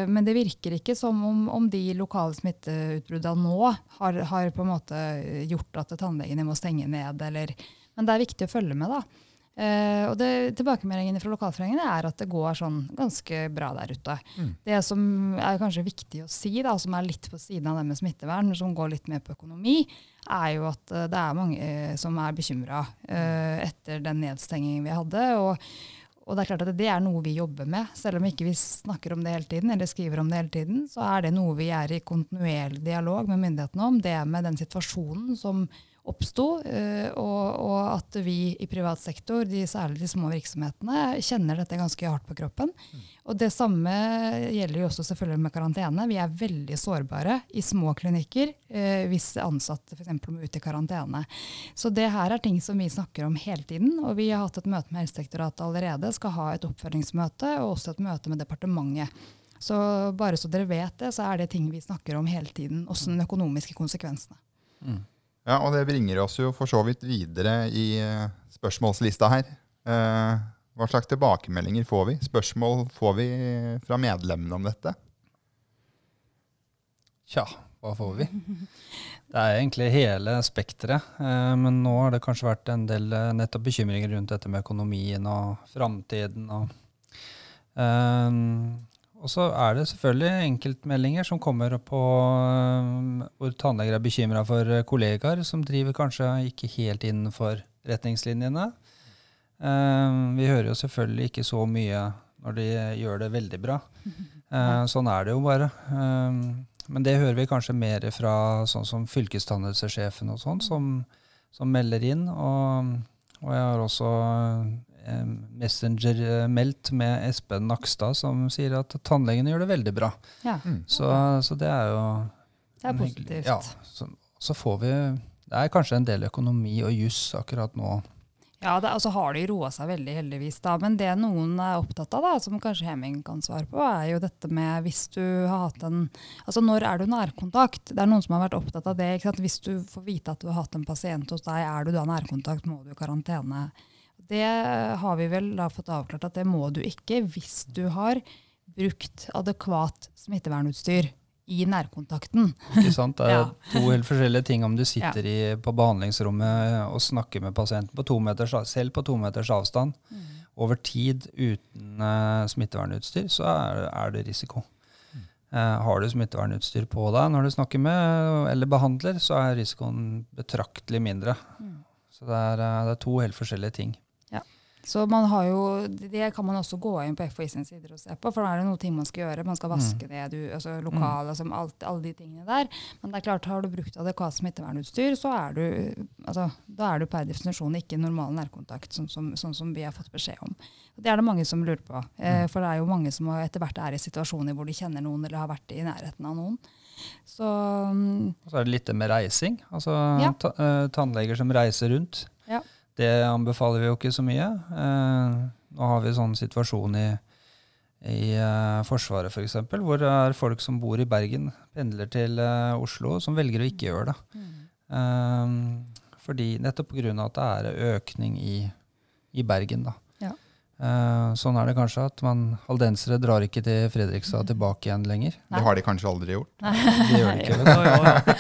men 0.10 0.26
det 0.26 0.38
virker 0.38 0.78
ikke 0.78 0.98
som 0.98 1.18
om, 1.26 1.44
om 1.54 1.68
de 1.70 1.82
lokale 1.98 2.38
smitteutbruddene 2.38 3.46
nå 3.46 3.74
har, 4.00 4.22
har, 4.32 4.54
på 4.54 4.66
en 4.66 4.72
måte 4.74 5.02
gjort 5.50 5.84
at 5.84 5.94
tannlegene 6.02 6.48
må 6.48 6.58
stenge 6.58 6.90
ned, 6.90 7.22
eller 7.30 7.54
men 8.00 8.08
det 8.08 8.16
er 8.16 8.22
viktig 8.24 8.48
å 8.48 8.52
følge 8.54 8.78
med. 8.80 8.94
da. 8.96 9.28
Uh, 9.60 10.06
og 10.08 10.14
det, 10.16 10.56
Tilbakemeldingene 10.56 11.20
fra 11.20 11.34
lokalforeningene 11.34 11.84
er 11.84 12.06
at 12.08 12.22
det 12.22 12.30
går 12.32 12.56
sånn 12.62 12.78
ganske 12.96 13.42
bra 13.52 13.74
der 13.76 13.92
ute. 13.92 14.16
Mm. 14.38 14.54
Det 14.70 14.80
som 14.88 15.02
er 15.36 15.60
kanskje 15.60 15.84
viktig 15.84 16.24
å 16.24 16.30
si, 16.32 16.54
da, 16.64 16.78
som 16.80 16.96
er 16.96 17.08
litt 17.10 17.28
på 17.28 17.40
siden 17.42 17.68
av 17.68 17.82
det 17.82 17.84
med 17.90 18.00
smittevern, 18.00 18.54
som 18.56 18.72
går 18.78 18.94
litt 18.94 19.12
mer 19.12 19.20
på 19.26 19.36
økonomi, 19.36 19.82
er 20.32 20.54
jo 20.56 20.70
at 20.70 20.96
uh, 20.96 21.10
det 21.12 21.20
er 21.20 21.36
mange 21.36 21.60
uh, 21.60 21.98
som 22.00 22.16
er 22.24 22.38
bekymra 22.38 22.86
etter 23.10 24.00
den 24.04 24.22
nedstengingen 24.24 24.86
vi 24.86 24.94
hadde. 24.94 25.24
Og, 25.42 25.68
og, 26.24 26.32
det 26.38 26.44
er 26.44 26.50
klart 26.54 26.64
at 26.64 26.78
det 26.80 26.88
er 26.94 27.04
noe 27.04 27.24
vi 27.26 27.36
jobber 27.36 27.68
med. 27.68 27.92
Selv 27.98 28.22
om 28.22 28.28
ikke 28.30 28.48
vi 28.48 28.56
snakker 28.56 29.16
om 29.16 29.26
det 29.26 29.36
hele 29.36 29.50
tiden, 29.50 29.74
eller 29.76 29.90
skriver 29.90 30.24
om 30.24 30.32
det 30.32 30.40
hele 30.40 30.54
tiden, 30.54 30.82
så 30.92 31.04
er 31.10 31.28
det 31.28 31.36
noe 31.36 31.58
vi 31.60 31.68
er 31.76 31.92
i 31.92 32.00
kontinuerlig 32.06 32.86
dialog 32.86 33.28
med 33.28 33.44
myndighetene 33.44 33.92
om. 33.92 34.00
Det 34.08 34.16
med 34.30 34.48
den 34.48 34.60
situasjonen 34.62 35.36
som 35.40 35.66
oppsto, 36.08 36.62
eh, 36.66 37.10
og, 37.20 37.46
og, 37.60 37.80
at 37.98 38.20
vi 38.24 38.56
i 38.60 38.68
privat 38.70 39.00
sektor, 39.02 39.44
de, 39.46 39.66
særlig 39.68 40.00
de 40.02 40.10
små 40.10 40.30
virksomhetene, 40.32 41.20
kjenner 41.26 41.60
dette 41.60 41.80
ganske 41.80 42.08
hardt 42.08 42.28
på 42.28 42.38
kroppen. 42.40 42.72
Og 43.30 43.38
Det 43.38 43.52
samme 43.54 43.94
gjelder 44.50 44.82
jo 44.82 44.88
også 44.88 45.06
selvfølgelig 45.12 45.44
med 45.44 45.54
karantene. 45.54 46.08
Vi 46.10 46.18
er 46.22 46.38
veldig 46.40 46.78
sårbare 46.80 47.42
i 47.54 47.64
små 47.66 47.94
klinikker 47.98 48.54
eh, 48.70 49.06
hvis 49.12 49.32
ansatte 49.44 49.98
f.eks. 49.98 50.14
må 50.28 50.40
ut 50.42 50.56
i 50.56 50.64
karantene. 50.64 51.26
Så 51.78 51.92
det 51.94 52.10
her 52.14 52.34
er 52.34 52.42
ting 52.44 52.58
som 52.64 52.80
vi 52.80 52.90
snakker 52.90 53.28
om 53.28 53.38
hele 53.38 53.64
tiden. 53.64 54.00
Og 54.02 54.16
vi 54.18 54.32
har 54.32 54.46
hatt 54.46 54.62
et 54.62 54.72
møte 54.72 54.94
med 54.94 55.04
Helsedirektoratet 55.04 55.66
allerede, 55.66 56.14
skal 56.16 56.36
ha 56.38 56.54
et 56.56 56.66
oppfølgingsmøte 56.66 57.60
og 57.60 57.76
også 57.76 57.94
et 57.94 58.04
møte 58.08 58.34
med 58.34 58.42
departementet. 58.42 59.14
Så 59.60 59.76
bare 60.16 60.38
så 60.40 60.48
dere 60.48 60.66
vet 60.66 60.96
det, 61.02 61.12
så 61.12 61.26
er 61.28 61.42
det 61.42 61.50
ting 61.52 61.68
vi 61.72 61.82
snakker 61.84 62.16
om 62.16 62.28
hele 62.32 62.48
tiden. 62.56 62.86
Også 62.88 63.12
de 63.12 63.20
økonomiske 63.26 63.76
konsekvensene. 63.76 64.40
Mm. 64.80 65.02
Ja, 65.50 65.58
og 65.66 65.74
det 65.74 65.88
bringer 65.90 66.20
oss 66.22 66.38
jo 66.38 66.52
for 66.54 66.70
så 66.70 66.84
vidt 66.86 67.02
videre 67.10 67.64
i 67.74 67.98
uh, 68.06 68.28
spørsmålslista 68.54 69.32
her. 69.34 69.48
Uh, 69.88 70.38
hva 70.78 70.88
slags 70.92 71.10
tilbakemeldinger 71.10 71.88
får 71.90 72.04
vi? 72.12 72.14
Spørsmål 72.22 72.84
får 72.94 73.16
vi 73.18 73.26
fra 73.88 73.98
medlemmene 73.98 74.60
om 74.60 74.68
dette? 74.68 74.94
Tja, 77.30 77.48
hva 77.82 77.96
får 77.98 78.14
vi? 78.22 78.30
Det 79.30 79.38
er 79.38 79.60
egentlig 79.60 79.90
hele 79.94 80.36
spekteret. 80.46 81.10
Uh, 81.18 81.58
men 81.58 81.82
nå 81.82 81.96
har 81.98 82.14
det 82.14 82.22
kanskje 82.26 82.52
vært 82.52 82.70
en 82.74 82.86
del 82.90 83.10
nettopp 83.38 83.66
bekymringer 83.72 84.14
rundt 84.14 84.30
dette 84.36 84.50
med 84.54 84.62
økonomien 84.62 85.26
og 85.34 85.66
framtiden. 85.74 86.46
Og, 86.54 86.78
og 89.20 89.32
så 89.32 89.50
er 89.52 89.76
det 89.76 89.88
selvfølgelig 89.90 90.48
enkeltmeldinger 90.48 91.28
som 91.28 91.42
kommer 91.44 91.76
på 91.84 92.00
um, 92.00 93.24
hvor 93.40 93.52
tannleger 93.60 93.98
er 93.98 94.04
bekymra 94.04 94.46
for 94.48 94.72
uh, 94.72 94.86
kollegaer 94.88 95.44
som 95.48 95.66
driver 95.66 95.96
kanskje 95.96 96.30
ikke 96.48 96.72
helt 96.78 97.04
innenfor 97.08 97.60
retningslinjene. 97.90 98.70
Um, 99.60 100.38
vi 100.40 100.48
hører 100.48 100.72
jo 100.72 100.80
selvfølgelig 100.80 101.30
ikke 101.30 101.48
så 101.48 101.66
mye 101.68 102.08
når 102.40 102.56
de 102.56 102.68
gjør 103.02 103.24
det 103.26 103.32
veldig 103.36 103.60
bra. 103.60 103.80
Sånn 104.90 105.10
er 105.12 105.28
det 105.28 105.34
jo 105.36 105.42
bare. 105.44 105.68
Men 106.90 107.04
det 107.06 107.20
hører 107.20 107.36
vi 107.38 107.46
kanskje 107.46 107.76
mer 107.78 108.08
fra 108.16 108.32
sånn 108.66 108.88
som 108.88 109.04
fylkestannhelsesjefen 109.12 110.32
og 110.34 110.40
sånn, 110.42 110.62
som, 110.64 110.88
som 111.54 111.70
melder 111.70 112.06
inn. 112.08 112.24
Og, 112.32 112.96
og 113.44 113.52
jeg 113.54 113.66
har 113.68 113.84
også 113.84 114.14
Messenger-meldt 115.60 116.92
med 116.96 117.30
Espen 117.30 117.68
Nakstad, 117.70 118.18
som 118.18 118.48
sier 118.54 118.78
at 118.80 118.96
tannlegene 119.08 119.54
gjør 119.54 119.66
det 119.66 119.72
veldig 119.74 119.96
bra. 119.96 120.12
Ja. 120.46 120.60
Mm. 120.64 120.84
Så, 120.88 121.10
så, 121.46 121.58
det 121.60 121.72
er 121.72 121.92
jo 121.94 122.06
Det 122.82 122.92
er 122.92 123.02
positivt. 123.02 123.50
Ja, 123.50 123.60
så, 123.84 124.08
så, 124.40 124.56
får 124.58 124.80
vi 124.84 124.94
Det 125.50 125.58
er 125.64 125.74
kanskje 125.74 126.00
en 126.00 126.08
del 126.08 126.30
økonomi 126.30 126.80
og 126.86 126.96
juss 126.96 127.34
akkurat 127.38 127.76
nå. 127.80 128.00
Ja, 128.60 128.74
det, 128.84 128.90
altså 128.92 129.14
har 129.16 129.38
de 129.38 129.46
roa 129.48 129.70
seg 129.72 129.88
veldig, 129.88 130.14
heldigvis. 130.18 130.58
da, 130.60 130.74
Men 130.82 130.98
det 131.00 131.14
noen 131.16 131.54
er 131.64 131.78
opptatt 131.80 132.12
av, 132.18 132.26
da, 132.28 132.40
som 132.44 132.60
kanskje 132.60 132.90
Heming 132.90 133.22
kan 133.24 133.40
svare 133.44 133.64
på, 133.70 133.80
er 133.80 134.10
jo 134.12 134.20
dette 134.20 134.50
med 134.52 134.84
hvis 134.84 135.06
du 135.16 135.24
har 135.48 135.70
hatt 135.70 135.86
en 135.88 136.10
Altså 136.44 136.60
når 136.66 136.84
er 136.84 137.00
du 137.00 137.06
nærkontakt? 137.08 137.94
Det 137.94 138.04
er 138.04 138.10
noen 138.12 138.26
som 138.26 138.36
har 138.36 138.50
vært 138.50 138.58
opptatt 138.60 138.90
av 138.92 138.98
det. 139.00 139.14
ikke 139.16 139.30
sant? 139.30 139.40
Hvis 139.46 139.62
du 139.64 139.72
får 139.88 140.04
vite 140.04 140.36
at 140.36 140.44
du 140.44 140.50
har 140.52 140.60
hatt 140.60 140.76
en 140.76 140.84
pasient 140.84 141.32
hos 141.32 141.46
deg, 141.48 141.62
er 141.64 141.88
du 141.88 141.96
da 141.96 142.04
nærkontakt, 142.10 142.68
må 142.68 142.82
du 142.84 142.92
i 142.92 143.00
karantene 143.00 143.70
det 144.30 144.46
har 145.02 145.16
vi 145.18 145.26
vel 145.32 145.56
da 145.58 145.70
fått 145.74 145.90
avklart 145.90 146.28
at 146.28 146.38
det 146.38 146.46
må 146.46 146.70
du 146.74 146.84
ikke 146.86 147.24
hvis 147.34 147.64
du 147.74 147.88
har 147.94 148.22
brukt 148.78 149.26
adekvat 149.34 150.10
smittevernutstyr 150.20 151.10
i 151.50 151.66
nærkontakten. 151.66 152.52
Ikke 152.78 152.94
sant? 152.94 153.18
Det 153.18 153.26
er 153.26 153.36
ja. 153.40 153.46
to 153.74 153.82
helt 153.88 154.08
forskjellige 154.08 154.46
ting 154.52 154.66
om 154.66 154.76
du 154.78 154.86
sitter 154.86 155.26
ja. 155.26 155.54
i, 155.56 155.60
på 155.62 155.74
behandlingsrommet 155.76 156.76
og 156.86 157.02
snakker 157.02 157.44
med 157.44 157.56
pasienten 157.58 157.96
på 157.98 158.06
to 158.06 158.20
meters, 158.24 158.54
selv 158.70 158.94
på 158.96 159.04
to 159.08 159.18
meters 159.20 159.50
avstand 159.54 159.96
mm. 160.14 160.28
over 160.62 160.78
tid 160.86 161.26
uten 161.34 162.04
uh, 162.04 162.46
smittevernutstyr, 162.50 163.32
så 163.34 163.48
er, 163.50 163.82
er, 163.90 164.14
det 164.14 164.28
risiko. 164.30 164.62
Mm. 165.16 165.24
Uh, 165.58 165.76
har 165.88 166.04
du 166.04 166.10
smittevernutstyr 166.14 166.86
på 166.92 167.10
deg 167.18 167.34
når 167.34 167.48
du 167.48 167.56
snakker 167.58 167.82
med 167.82 168.52
eller 168.54 168.70
behandler, 168.70 169.18
så 169.24 169.40
er 169.42 169.58
risikoen 169.58 170.28
betraktelig 170.38 171.02
mindre. 171.02 171.34
Mm. 171.58 171.80
Så 172.14 172.30
det 172.30 172.44
er, 172.54 172.62
uh, 172.62 172.84
det 172.92 172.94
er 172.94 173.04
to 173.08 173.18
helt 173.24 173.38
forskjellige 173.38 173.80
ting. 173.82 173.98
Så 174.90 175.04
man 175.10 175.28
har 175.30 175.44
jo, 175.46 175.60
Det 175.88 176.32
kan 176.34 176.46
man 176.48 176.56
også 176.58 176.80
gå 176.82 176.96
inn 177.06 177.16
på 177.20 177.28
FHI 177.30 177.46
sin 177.52 177.66
sider 177.68 177.92
og 177.94 178.00
se 178.02 178.10
på, 178.18 178.32
for 178.34 178.42
da 178.42 178.56
er 178.56 178.62
det 178.64 178.66
noen 178.66 178.80
ting 178.82 178.96
man 178.98 179.06
skal 179.06 179.28
gjøre. 179.28 179.46
Man 179.46 179.56
skal 179.60 179.70
vaske 179.70 180.08
Mm. 180.10 180.30
du, 180.34 180.38
altså 180.56 180.74
lokal, 180.82 181.30
altså 181.30 181.46
alt, 181.54 181.84
alle 181.86 182.02
de 182.08 182.14
tingene 182.18 182.46
der. 182.48 182.68
Men 183.04 183.12
det 183.12 183.20
er 183.20 183.26
klart, 183.28 183.46
har 183.46 183.62
du 183.62 183.70
brukt 183.70 183.96
adekvat 184.02 184.34
smittevernutstyr, 184.40 185.14
så 185.20 185.30
er 185.36 185.54
du 185.54 186.06
altså, 186.26 186.48
da 186.68 186.96
er 186.96 187.00
du 187.00 187.06
per 187.06 187.26
definisjon 187.30 187.76
ikke 187.78 188.00
normal 188.02 188.34
nærkontakt, 188.34 188.90
sånn 188.98 189.10
som, 189.10 189.30
sånn 189.36 189.54
som 189.56 189.74
vi 189.76 189.84
har 189.86 189.92
fått 189.94 190.10
beskjed 190.12 190.42
om. 190.42 190.56
Det 191.00 191.08
er 191.12 191.16
det 191.22 191.26
mange 191.26 191.46
som 191.46 191.62
lurer 191.64 191.84
på. 191.86 192.02
Eh, 192.18 192.42
Mm. 192.46 192.50
for 192.50 192.60
det 192.62 192.70
er 192.74 192.78
jo 192.82 192.86
mange 192.90 193.12
som 193.14 193.28
etter 193.30 193.60
hvert 193.60 193.78
er 193.78 193.94
i 193.94 193.98
situasjoner 194.02 194.54
hvor 194.56 194.66
de 194.66 194.74
kjenner 194.74 195.02
noen 195.06 195.24
eller 195.26 195.38
har 195.38 195.48
vært 195.48 195.72
i 195.72 195.84
nærheten 195.86 196.26
av 196.26 196.36
noen. 196.36 196.58
Så 197.26 197.46
um, 197.46 198.34
Og 198.46 198.52
så 198.52 198.58
er 198.60 198.66
det 198.66 198.72
litt 198.74 198.86
det 198.90 198.96
med 198.96 199.10
reising. 199.10 199.60
Altså 199.72 199.94
Ja. 200.20 200.32
ta, 200.34 200.50
uh, 200.58 200.88
tannleger 200.90 201.38
som 201.38 201.50
reiser 201.52 201.90
rundt. 201.94 202.26
Ja. 202.48 202.62
Det 203.00 203.08
anbefaler 203.24 203.80
vi 203.84 203.88
jo 203.88 203.96
ikke 203.96 204.12
så 204.12 204.24
mye. 204.26 204.46
Eh, 204.84 205.36
nå 205.78 205.92
har 205.94 206.02
vi 206.04 206.16
sånn 206.18 206.36
situasjon 206.36 206.98
i, 207.00 207.06
i 208.12 208.20
eh, 208.36 208.82
Forsvaret 208.88 209.32
f.eks., 209.32 209.56
for 209.72 209.86
hvor 209.86 210.02
det 210.02 210.10
er 210.12 210.36
folk 210.36 210.60
som 210.64 210.82
bor 210.84 211.00
i 211.00 211.08
Bergen, 211.08 211.48
pendler 211.76 212.12
til 212.12 212.42
eh, 212.44 212.76
Oslo, 212.76 213.18
som 213.24 213.38
velger 213.40 213.64
å 213.64 213.70
ikke 213.70 213.88
gjøre 213.88 214.12
det. 214.12 214.44
Eh, 215.00 215.56
fordi 216.26 216.50
Nettopp 216.60 216.92
pga. 216.92 217.16
at 217.24 217.40
det 217.40 217.72
er 217.72 217.96
økning 217.96 218.36
i, 218.42 218.60
i 219.32 219.48
Bergen. 219.48 219.88
da. 219.88 219.96
Eh, 220.80 221.34
sånn 221.36 221.58
er 221.60 221.68
det 221.68 221.74
kanskje 221.76 222.06
at 222.08 222.22
man, 222.24 222.44
haldensere 222.70 223.18
drar 223.20 223.44
ikke 223.44 223.60
til 223.66 223.90
Fredrikstad 223.92 224.48
tilbake 224.48 224.88
igjen 224.88 225.04
lenger. 225.10 225.34
Nei. 225.52 225.58
Det 225.60 225.64
har 225.66 225.76
de 225.76 225.82
kanskje 225.84 226.08
aldri 226.08 226.38
gjort. 226.38 226.52
Det 226.64 227.20
gjør 227.20 227.34
de 227.36 227.44
ikke. 227.44 227.58
Jo, 227.70 227.82
jo, 227.84 227.96
jo. 228.00 228.36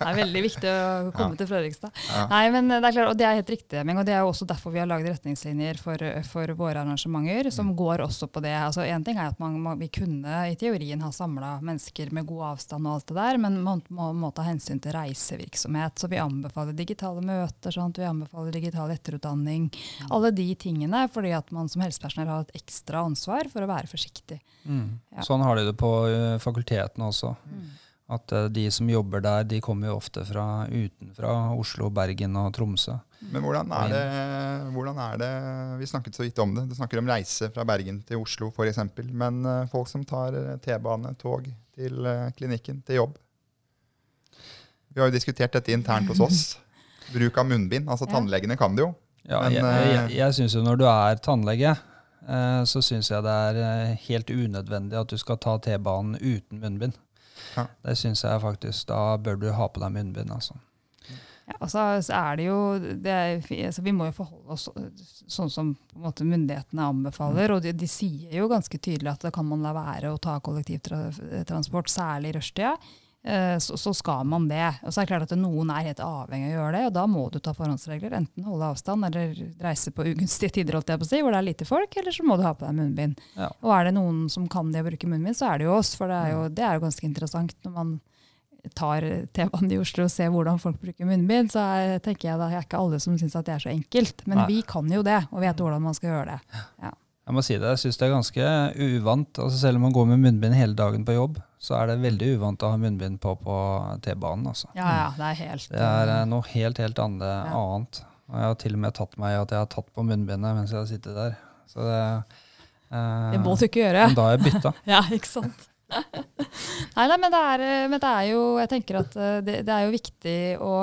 Det 0.00 0.06
er 0.06 0.16
veldig 0.20 0.42
viktig 0.44 0.70
å 0.70 1.10
komme 1.16 1.34
Ja. 1.34 1.38
til 1.40 1.48
Fredrikstad. 1.50 1.90
Ja. 2.14 2.22
Nei, 2.30 2.44
men 2.54 2.68
det 2.70 2.78
er 2.78 2.94
klart, 2.94 3.10
og 3.10 3.18
det 3.18 3.26
er 3.26 3.34
helt 3.40 3.50
riktig, 3.50 3.82
og 3.82 4.04
det 4.06 4.14
er 4.14 4.20
jo 4.22 4.30
også 4.30 4.46
derfor 4.48 4.72
vi 4.74 4.78
har 4.80 4.86
laget 4.88 5.10
retningslinjer 5.16 5.80
for, 5.82 6.04
for 6.30 6.54
våre 6.58 6.84
arrangementer, 6.84 7.50
Mm. 7.50 7.52
som 7.52 7.74
går 7.76 8.04
også 8.06 8.28
på 8.30 8.40
det. 8.44 8.54
Altså, 8.54 8.84
en 8.86 9.02
ting 9.04 9.18
er 9.18 9.26
at 9.32 9.38
man, 9.42 9.58
man, 9.60 9.78
vi 9.80 9.88
kunne 9.92 10.44
i 10.50 10.54
teorien 10.56 11.00
ha 11.02 11.10
samla 11.12 11.56
mennesker 11.60 12.12
med 12.14 12.26
god 12.28 12.52
avstand 12.54 12.86
og 12.86 12.94
alt 13.00 13.06
det 13.10 13.16
der, 13.18 13.38
men 13.42 13.58
man 13.66 13.82
må, 13.90 14.12
må 14.14 14.30
ta 14.34 14.42
hensyn 14.46 14.78
til 14.80 14.92
reisevirksomhet. 14.94 15.98
Så 15.98 16.08
vi 16.08 16.20
anbefaler 16.22 16.72
digitale 16.78 17.20
møter, 17.24 17.74
sånt, 17.74 17.98
vi 17.98 18.06
anbefaler 18.08 18.52
digital 18.54 18.90
etterutdanning. 18.94 19.68
Alle 20.10 20.30
de 20.30 20.48
tingene, 20.54 21.04
fordi 21.12 21.34
at 21.36 21.50
man 21.52 21.68
som 21.68 21.79
helsepersonell 21.84 22.30
har 22.30 22.46
et 22.46 22.56
ekstra 22.62 23.04
ansvar 23.08 23.50
for 23.52 23.64
å 23.64 23.70
være 23.70 23.90
forsiktig. 23.90 24.40
Mm. 24.64 24.98
Ja. 25.16 25.26
Sånn 25.26 25.44
har 25.44 25.58
de 25.58 25.68
det 25.70 25.76
på 25.80 25.90
uh, 26.08 26.38
fakultetene 26.42 27.10
også. 27.10 27.34
At 28.10 28.34
uh, 28.34 28.48
de 28.52 28.66
som 28.74 28.88
jobber 28.90 29.22
der, 29.24 29.46
de 29.48 29.60
kommer 29.64 29.90
jo 29.90 29.98
ofte 30.00 30.24
fra 30.26 30.66
utenfra 30.70 31.36
Oslo, 31.58 31.92
Bergen 31.94 32.36
og 32.40 32.52
Tromsø. 32.56 32.98
Men 33.28 33.44
hvordan 33.44 33.72
er, 33.76 33.90
det, 33.92 34.04
hvordan 34.72 34.98
er 35.04 35.18
det 35.20 35.32
Vi 35.82 35.88
snakket 35.90 36.16
så 36.16 36.24
vidt 36.24 36.38
om 36.40 36.54
det. 36.56 36.64
Du 36.70 36.76
snakker 36.78 37.02
om 37.02 37.10
reise 37.10 37.50
fra 37.52 37.66
Bergen 37.68 38.00
til 38.08 38.22
Oslo 38.22 38.48
f.eks. 38.48 38.80
Men 39.12 39.42
eh, 39.44 39.66
folk 39.72 39.90
som 39.90 40.06
tar 40.08 40.36
eh, 40.38 40.56
T-bane, 40.64 41.12
tog 41.20 41.50
til 41.76 42.08
eh, 42.08 42.30
klinikken, 42.38 42.80
til 42.86 43.02
jobb. 43.02 43.18
Vi 44.90 45.02
har 45.02 45.10
jo 45.10 45.14
diskutert 45.14 45.52
dette 45.54 45.74
internt 45.76 46.08
hos 46.10 46.22
oss. 46.24 46.40
Bruk 47.14 47.36
av 47.38 47.50
munnbind. 47.50 47.90
Altså 47.92 48.08
Ja. 48.08 48.14
Tannlegene 48.16 48.56
kan 48.58 48.78
det 48.78 48.86
jo. 48.86 48.94
Ja, 49.30 49.44
Men, 49.44 49.54
jeg 49.54 49.64
eh, 49.64 49.92
jeg, 49.94 50.16
jeg 50.18 50.36
syns 50.40 50.56
jo 50.58 50.64
når 50.66 50.80
du 50.80 50.86
er 50.90 51.20
tannlege, 51.22 51.74
eh, 52.26 52.62
så 52.66 52.82
syns 52.82 53.12
jeg 53.12 53.22
det 53.26 53.36
er 53.50 53.60
eh, 53.62 53.92
helt 54.08 54.32
unødvendig 54.32 54.98
at 54.98 55.12
du 55.12 55.20
skal 55.20 55.38
ta 55.42 55.56
T-banen 55.62 56.18
uten 56.18 56.62
munnbind. 56.62 56.98
Ja. 57.54 57.68
Det 57.86 57.94
syns 57.98 58.24
jeg 58.26 58.42
faktisk. 58.42 58.88
Da 58.90 59.14
bør 59.22 59.38
du 59.38 59.52
ha 59.54 59.70
på 59.70 59.82
deg 59.82 59.94
munnbind, 59.94 60.34
altså. 60.34 60.58
Ja, 61.50 61.56
altså, 61.58 61.78
så, 61.78 62.02
så 62.06 62.18
er 62.18 62.36
det 62.38 62.44
jo 62.46 62.58
det 62.78 63.10
er, 63.10 63.40
altså 63.66 63.82
Vi 63.82 63.94
må 63.94 64.06
jo 64.06 64.14
forholde 64.20 64.54
oss 64.54 64.68
sånn 65.26 65.50
som 65.50 65.72
på 65.74 65.98
en 65.98 66.04
måte 66.04 66.26
myndighetene 66.26 66.90
anbefaler. 66.90 67.54
Og 67.54 67.62
de, 67.64 67.74
de 67.74 67.88
sier 67.90 68.34
jo 68.42 68.50
ganske 68.50 68.78
tydelig 68.82 69.14
at 69.14 69.28
da 69.28 69.32
kan 69.34 69.46
man 69.46 69.62
la 69.66 69.74
være 69.74 70.10
å 70.10 70.18
ta 70.22 70.40
kollektivtransport, 70.42 71.90
særlig 71.90 72.34
i 72.34 72.36
rushtida. 72.38 72.74
Eh, 73.22 73.58
Så, 73.60 73.76
så 73.76 73.92
skal 73.92 74.24
man 74.24 74.48
det. 74.48 74.64
Og 74.82 74.92
så 74.92 75.00
er 75.02 75.04
det 75.04 75.10
klart 75.12 75.32
at 75.32 75.36
noen 75.38 75.68
er 75.74 75.90
helt 75.90 75.98
avhengig 76.00 76.46
av 76.48 76.52
å 76.52 76.56
gjøre 76.56 76.76
det, 76.78 76.84
og 76.88 76.92
da 76.96 77.02
må 77.06 77.24
du 77.30 77.38
ta 77.38 77.52
forhåndsregler. 77.52 78.14
Enten 78.16 78.46
holde 78.48 78.70
avstand 78.72 79.04
eller 79.10 79.34
reise 79.60 79.92
på 79.92 80.06
ugunstige 80.08 80.54
tider, 80.56 80.78
holdt 80.78 80.88
jeg 80.88 81.02
på 81.02 81.04
å 81.04 81.10
si, 81.10 81.20
hvor 81.20 81.34
det 81.36 81.40
er 81.42 81.48
lite 81.50 81.66
folk, 81.68 81.96
eller 82.00 82.16
så 82.16 82.24
må 82.24 82.38
du 82.40 82.46
ha 82.46 82.54
på 82.56 82.64
deg 82.64 82.78
munnbind. 82.78 83.20
Ja. 83.36 83.50
Og 83.60 83.74
er 83.76 83.90
det 83.90 83.92
noen 83.98 84.22
som 84.32 84.46
kan 84.48 84.72
det 84.72 84.80
å 84.80 84.88
bruke 84.88 85.10
munnbind, 85.10 85.36
så 85.36 85.50
er 85.52 85.60
det 85.60 85.68
jo 85.68 85.74
oss. 85.76 85.92
For 86.00 86.08
det 86.08 86.16
er 86.16 86.32
jo, 86.32 86.46
det 86.48 86.64
er 86.64 86.78
jo 86.78 86.84
ganske 86.86 87.06
interessant 87.10 87.52
når 87.66 87.76
man 87.76 87.92
tar 88.76 89.04
T-banen 89.36 89.70
i 89.72 89.78
Oslo 89.80 90.04
og 90.04 90.10
ser 90.12 90.32
hvordan 90.32 90.58
folk 90.60 90.80
bruker 90.80 91.08
munnbind, 91.08 91.52
så 91.52 91.62
er, 91.76 91.94
tenker 92.04 92.28
jeg 92.30 92.40
da 92.40 92.48
er 92.52 92.64
ikke 92.64 92.80
alle 92.80 92.98
som 93.00 93.16
syns 93.20 93.36
at 93.36 93.46
det 93.48 93.54
er 93.54 93.62
så 93.64 93.70
enkelt. 93.72 94.24
Men 94.28 94.42
Nei. 94.42 94.48
vi 94.50 94.58
kan 94.68 94.88
jo 94.92 95.04
det, 95.04 95.20
og 95.32 95.44
vet 95.44 95.60
hvordan 95.60 95.84
man 95.84 95.96
skal 95.96 96.12
gjøre 96.14 96.34
det. 96.34 96.58
Jeg 96.88 97.36
må 97.36 97.44
si 97.44 97.56
det, 97.60 97.68
jeg 97.76 97.84
syns 97.84 98.00
det 98.00 98.08
er 98.08 98.16
ganske 98.16 98.50
uvant. 98.96 99.38
Altså 99.44 99.60
selv 99.60 99.76
om 99.80 99.84
man 99.88 99.94
går 99.96 100.08
med 100.12 100.24
munnbind 100.24 100.56
hele 100.56 100.76
dagen 100.76 101.04
på 101.08 101.16
jobb, 101.16 101.38
så 101.60 101.76
er 101.76 101.90
det 101.90 101.98
veldig 102.00 102.28
uvant 102.38 102.62
å 102.64 102.70
ha 102.72 102.78
munnbind 102.80 103.18
på 103.20 103.34
på 103.44 103.56
T-banen. 104.02 104.46
altså. 104.48 104.70
Ja, 104.78 104.88
ja, 104.96 105.08
det 105.18 105.26
er 105.26 105.38
helt 105.44 105.66
Det 105.68 105.80
er 105.84 106.12
eh, 106.14 106.24
noe 106.30 106.46
helt, 106.54 106.78
helt 106.80 106.98
andre, 107.04 107.32
Ja. 107.50 107.58
annet. 107.60 108.02
Og 108.30 108.36
jeg 108.38 108.46
har 108.46 108.54
til 108.62 108.76
og 108.78 108.80
med 108.86 108.94
tatt 108.94 109.16
meg 109.18 109.32
i 109.34 109.40
at 109.42 109.50
jeg 109.50 109.58
har 109.58 109.66
tatt 109.74 109.88
på 109.92 110.04
munnbindet 110.06 110.54
mens 110.56 110.70
jeg 110.72 110.78
har 110.80 110.86
sittet 110.88 111.14
der. 111.18 111.36
Så 111.68 111.82
det, 111.84 112.00
eh, 112.94 113.30
Det 113.34 113.40
må 113.44 113.56
du 113.58 113.66
ikke 113.66 113.82
gjøre. 113.84 114.06
Men 114.06 114.14
da 114.16 114.22
har 114.28 114.36
jeg 114.38 114.44
bytta. 114.48 114.72
Ja, 114.94 115.02
ikke 115.10 115.26
sant. 115.30 115.66
nei, 116.96 117.06
nei, 117.10 117.16
men 117.18 117.30
det, 117.34 117.40
er, 117.52 117.60
eh, 117.66 117.86
men 117.90 117.98
det 117.98 118.10
er 118.14 118.26
jo 118.30 118.42
Jeg 118.60 118.68
tenker 118.70 119.00
at 119.00 119.16
eh, 119.18 119.40
det, 119.42 119.56
det 119.66 119.74
er 119.74 119.86
jo 119.88 119.94
viktig 119.96 120.36
å 120.62 120.74